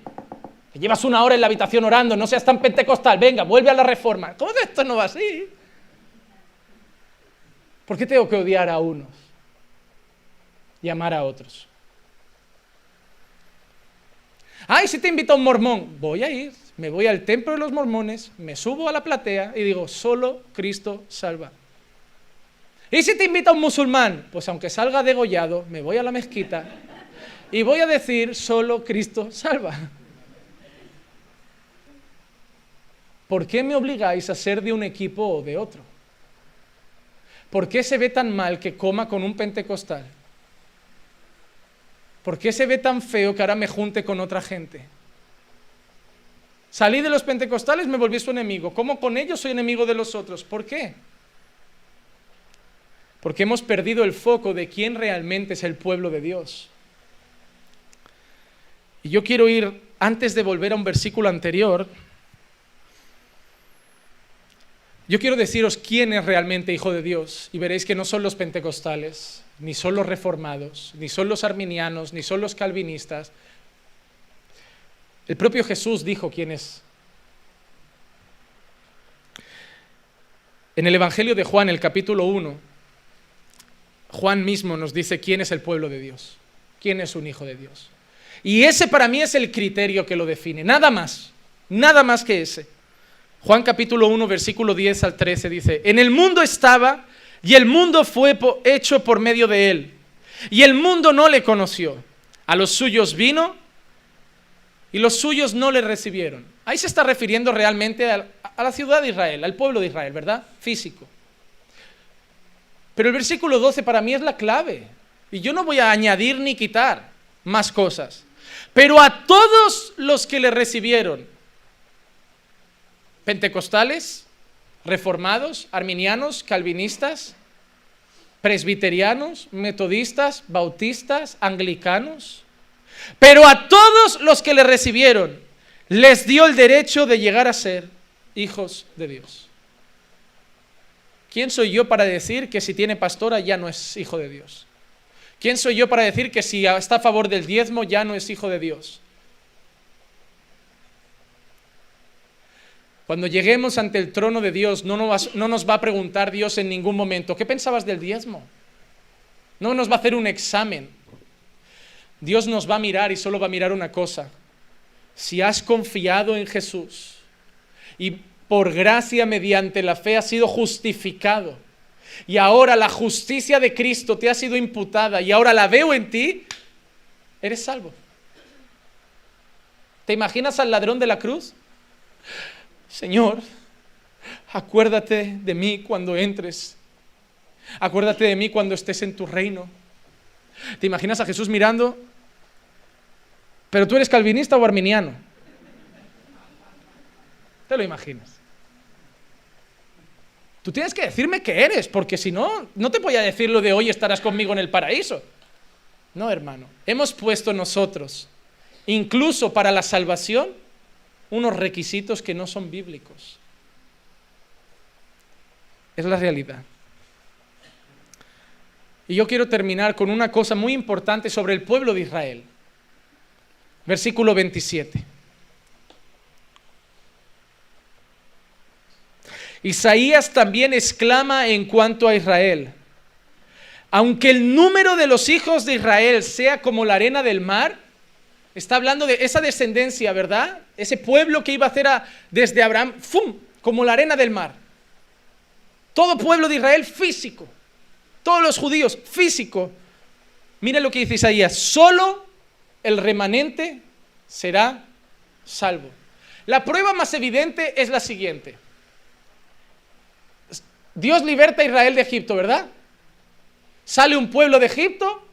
[0.72, 3.74] que llevas una hora en la habitación orando, no seas tan pentecostal, venga, vuelve a
[3.74, 4.38] la reforma.
[4.38, 5.50] ¿Cómo que esto no va así?
[7.88, 9.10] ¿Por qué tengo que odiar a unos
[10.80, 11.68] y amar a otros?
[14.68, 17.72] Ay, si te invita un mormón, voy a ir me voy al templo de los
[17.72, 21.52] mormones, me subo a la platea y digo, solo Cristo salva.
[22.92, 24.28] ¿Y si te invita un musulmán?
[24.32, 26.66] Pues aunque salga degollado, me voy a la mezquita
[27.52, 29.74] y voy a decir, solo Cristo salva.
[33.28, 35.82] ¿Por qué me obligáis a ser de un equipo o de otro?
[37.50, 40.06] ¿Por qué se ve tan mal que coma con un pentecostal?
[42.22, 44.95] ¿Por qué se ve tan feo que ahora me junte con otra gente?
[46.76, 48.74] Salí de los pentecostales, me volví su enemigo.
[48.74, 50.44] ¿Cómo con ellos soy enemigo de los otros?
[50.44, 50.94] ¿Por qué?
[53.22, 56.68] Porque hemos perdido el foco de quién realmente es el pueblo de Dios.
[59.04, 61.88] Y yo quiero ir, antes de volver a un versículo anterior,
[65.08, 67.48] yo quiero deciros quién es realmente hijo de Dios.
[67.54, 72.12] Y veréis que no son los pentecostales, ni son los reformados, ni son los arminianos,
[72.12, 73.32] ni son los calvinistas,
[75.28, 76.82] el propio Jesús dijo quién es.
[80.76, 82.56] En el Evangelio de Juan, el capítulo 1,
[84.10, 86.38] Juan mismo nos dice quién es el pueblo de Dios,
[86.82, 87.90] quién es un hijo de Dios.
[88.44, 91.32] Y ese para mí es el criterio que lo define, nada más,
[91.70, 92.68] nada más que ese.
[93.42, 97.06] Juan capítulo 1, versículo 10 al 13 dice, en el mundo estaba
[97.42, 99.92] y el mundo fue hecho por medio de él.
[100.50, 102.04] Y el mundo no le conoció.
[102.48, 103.56] A los suyos vino
[104.92, 106.46] y los suyos no le recibieron.
[106.64, 108.28] Ahí se está refiriendo realmente a,
[108.58, 110.44] la ciudad de Israel, al pueblo de Israel, ¿verdad?
[110.60, 111.06] Físico.
[112.96, 114.88] Pero el versículo 12 para mí es la clave.
[115.32, 117.10] Y yo no voy a añadir ni quitar
[117.44, 118.24] más cosas.
[118.74, 121.26] Pero a todos los que le recibieron,
[123.26, 124.26] pentecostales,
[124.86, 127.36] reformados, arminianos, calvinistas,
[128.42, 132.45] presbiterianos, metodistas, bautistas, anglicanos,
[133.20, 135.40] pero a todos los que le recibieron,
[135.88, 137.88] les dio el derecho de llegar a ser
[138.34, 139.48] hijos de Dios.
[141.32, 144.66] ¿Quién soy yo para decir que si tiene pastora ya no es hijo de Dios?
[145.40, 148.30] ¿Quién soy yo para decir que si está a favor del diezmo ya no es
[148.30, 149.02] hijo de Dios?
[153.06, 156.58] Cuando lleguemos ante el trono de Dios, no nos, no nos va a preguntar Dios
[156.58, 158.44] en ningún momento, ¿qué pensabas del diezmo?
[159.60, 160.90] No nos va a hacer un examen.
[162.26, 164.30] Dios nos va a mirar y solo va a mirar una cosa.
[165.14, 167.16] Si has confiado en Jesús
[167.98, 168.18] y
[168.48, 171.58] por gracia mediante la fe has sido justificado
[172.28, 176.10] y ahora la justicia de Cristo te ha sido imputada y ahora la veo en
[176.10, 176.48] ti,
[177.42, 177.94] eres salvo.
[180.06, 181.54] ¿Te imaginas al ladrón de la cruz?
[182.90, 183.40] Señor,
[184.52, 186.76] acuérdate de mí cuando entres.
[187.80, 189.70] Acuérdate de mí cuando estés en tu reino.
[190.80, 191.98] ¿Te imaginas a Jesús mirando?
[193.70, 195.14] Pero tú eres calvinista o arminiano.
[197.68, 198.36] ¿Te lo imaginas?
[200.62, 203.62] Tú tienes que decirme qué eres, porque si no, no te voy a decir lo
[203.62, 205.22] de hoy estarás conmigo en el paraíso.
[206.16, 206.66] No, hermano.
[206.86, 208.28] Hemos puesto nosotros,
[208.88, 210.50] incluso para la salvación,
[211.30, 213.38] unos requisitos que no son bíblicos.
[215.96, 216.64] Es la realidad.
[219.08, 222.44] Y yo quiero terminar con una cosa muy importante sobre el pueblo de Israel.
[223.86, 225.04] Versículo 27.
[229.64, 232.72] Isaías también exclama en cuanto a Israel,
[233.90, 237.80] aunque el número de los hijos de Israel sea como la arena del mar,
[238.54, 240.60] está hablando de esa descendencia, ¿verdad?
[240.78, 241.88] Ese pueblo que iba a hacer
[242.30, 243.38] desde Abraham, ¡fum!
[243.62, 244.54] como la arena del mar.
[245.96, 247.48] Todo pueblo de Israel físico.
[248.22, 249.72] Todos los judíos, físico.
[250.62, 252.25] Mira lo que dice Isaías, solo
[252.86, 253.82] el remanente
[254.28, 254.86] será
[255.44, 255.90] salvo.
[256.46, 258.58] La prueba más evidente es la siguiente.
[260.94, 262.68] Dios liberta a Israel de Egipto, ¿verdad?
[263.84, 265.28] Sale un pueblo de Egipto,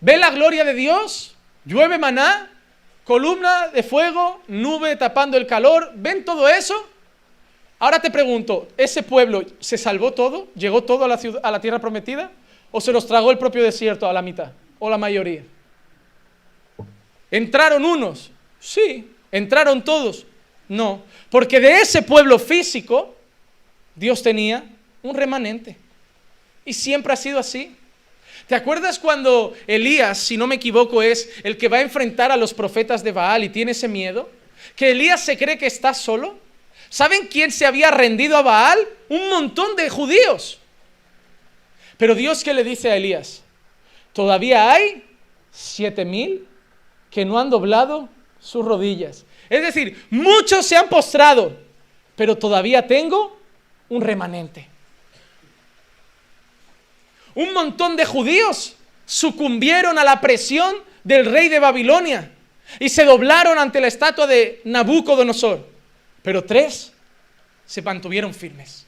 [0.00, 2.50] ve la gloria de Dios, llueve maná,
[3.04, 6.88] columna de fuego, nube tapando el calor, ven todo eso
[7.78, 10.48] Ahora te pregunto, ¿ese pueblo se salvó todo?
[10.54, 12.30] ¿Llegó todo a la, a la tierra prometida?
[12.70, 14.52] ¿O se los tragó el propio desierto a la mitad?
[14.78, 15.42] ¿O la mayoría?
[17.30, 18.30] ¿Entraron unos?
[18.60, 19.10] Sí.
[19.32, 20.26] ¿Entraron todos?
[20.68, 21.02] No.
[21.30, 23.16] Porque de ese pueblo físico,
[23.94, 24.64] Dios tenía
[25.02, 25.76] un remanente.
[26.64, 27.76] Y siempre ha sido así.
[28.46, 32.36] ¿Te acuerdas cuando Elías, si no me equivoco, es el que va a enfrentar a
[32.36, 34.30] los profetas de Baal y tiene ese miedo?
[34.74, 36.46] Que Elías se cree que está solo
[36.88, 38.78] ¿Saben quién se había rendido a Baal?
[39.08, 40.58] Un montón de judíos.
[41.96, 43.42] Pero Dios que le dice a Elías,
[44.12, 45.04] todavía hay
[45.50, 46.46] siete mil
[47.10, 48.08] que no han doblado
[48.40, 49.24] sus rodillas.
[49.48, 51.56] Es decir, muchos se han postrado,
[52.14, 53.38] pero todavía tengo
[53.88, 54.68] un remanente.
[57.34, 62.32] Un montón de judíos sucumbieron a la presión del rey de Babilonia
[62.80, 65.66] y se doblaron ante la estatua de Nabucodonosor.
[66.22, 66.92] Pero tres
[67.66, 68.86] se mantuvieron firmes.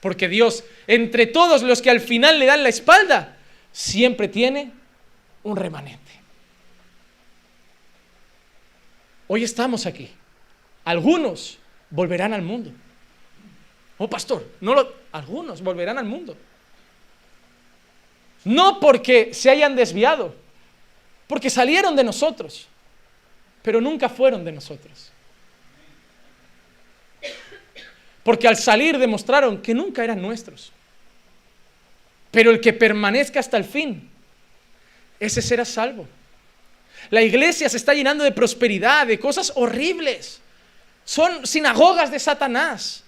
[0.00, 3.36] Porque Dios, entre todos los que al final le dan la espalda,
[3.72, 4.70] siempre tiene
[5.42, 6.12] un remanente.
[9.32, 10.10] Hoy estamos aquí.
[10.84, 11.56] Algunos
[11.88, 12.72] volverán al mundo.
[13.96, 16.36] Oh, pastor, no lo, algunos volverán al mundo.
[18.44, 20.34] No porque se hayan desviado,
[21.28, 22.66] porque salieron de nosotros,
[23.62, 25.12] pero nunca fueron de nosotros.
[28.24, 30.72] Porque al salir demostraron que nunca eran nuestros.
[32.32, 34.10] Pero el que permanezca hasta el fin,
[35.20, 36.08] ese será salvo.
[37.08, 40.40] La iglesia se está llenando de prosperidad, de cosas horribles.
[41.04, 43.02] Son sinagogas de Satanás,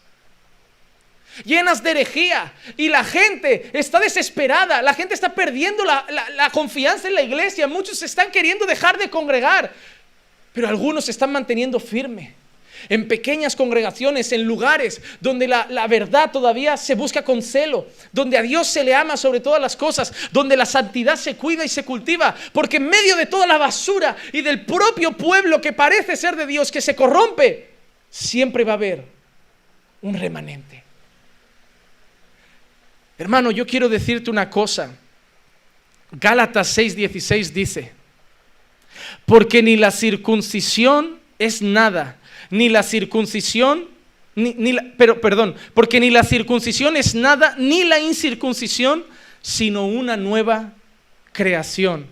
[1.45, 2.53] llenas de herejía.
[2.77, 7.69] Y la gente está desesperada, la gente está perdiendo la, confianza en la iglesia.
[7.69, 9.73] Muchos están queriendo dejar de congregar,
[10.53, 12.42] pero algunos se están manteniendo firmes
[12.89, 18.43] en pequeñas congregaciones, en lugares donde la, verdad todavía se busca con celo, donde a
[18.43, 21.85] Dios se le ama sobre todas las cosas, donde la santidad se cuida y se
[21.85, 26.37] cultiva, porque en medio de toda la basura y del propio pueblo que parece ser
[26.37, 27.71] de Dios, que se corrompe,
[28.11, 29.05] siempre va a haber
[30.03, 30.83] un remanente.
[33.19, 34.97] Hermano, yo quiero decirte una cosa.
[36.11, 37.93] Gálatas 6:16 dice,
[39.27, 42.17] porque ni la circuncisión es nada,
[42.53, 43.89] ni la circuncisión,
[44.35, 49.07] ni, pero perdón, porque ni la circuncisión es nada, ni la incircuncisión,
[49.41, 50.75] sino una nueva
[51.33, 52.07] creación.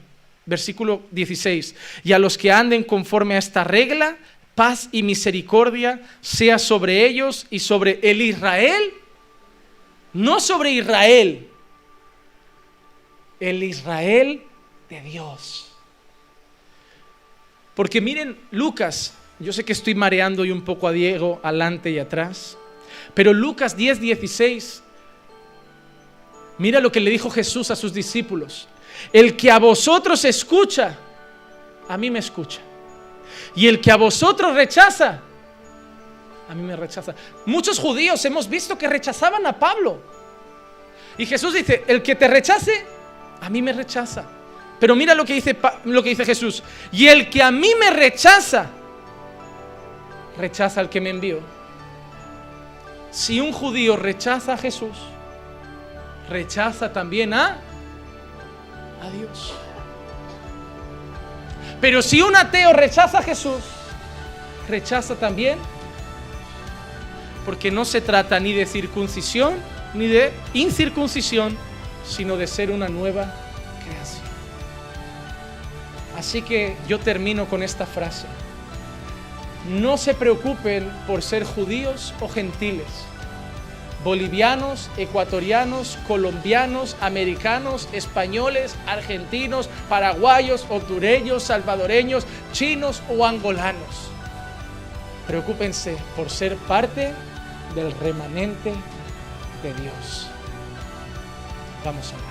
[0.47, 1.74] Versículo 16,
[2.05, 4.16] y a los que anden conforme a esta regla,
[4.55, 8.95] paz y misericordia sea sobre ellos y sobre el Israel,
[10.14, 11.49] no sobre Israel,
[13.41, 14.43] el Israel
[14.88, 15.70] de Dios.
[17.74, 21.99] Porque miren, Lucas, yo sé que estoy mareando y un poco a Diego adelante y
[21.99, 22.59] atrás,
[23.14, 24.82] pero Lucas 10, 16,
[26.59, 28.68] mira lo que le dijo Jesús a sus discípulos.
[29.12, 30.97] El que a vosotros escucha,
[31.88, 32.61] a mí me escucha.
[33.57, 35.20] Y el que a vosotros rechaza,
[36.49, 37.14] a mí me rechaza.
[37.47, 40.01] Muchos judíos hemos visto que rechazaban a Pablo.
[41.16, 42.84] Y Jesús dice, el que te rechace,
[43.41, 44.24] a mí me rechaza.
[44.78, 46.62] Pero mira lo que dice, lo que dice Jesús.
[46.93, 48.70] Y el que a mí me rechaza,
[50.39, 51.41] rechaza al que me envió.
[53.11, 54.97] Si un judío rechaza a Jesús,
[56.28, 57.59] rechaza también a,
[59.03, 59.53] a Dios.
[61.81, 63.62] Pero si un ateo rechaza a Jesús,
[64.68, 65.59] rechaza también,
[67.45, 69.55] porque no se trata ni de circuncisión
[69.95, 71.57] ni de incircuncisión,
[72.07, 73.35] sino de ser una nueva
[76.20, 78.26] Así que yo termino con esta frase.
[79.69, 82.87] No se preocupen por ser judíos o gentiles,
[84.03, 94.11] bolivianos, ecuatorianos, colombianos, americanos, españoles, argentinos, paraguayos, hondureños, salvadoreños, chinos o angolanos.
[95.27, 97.13] Preocúpense por ser parte
[97.75, 98.73] del remanente
[99.63, 100.29] de Dios.
[101.85, 102.30] Vamos a orar.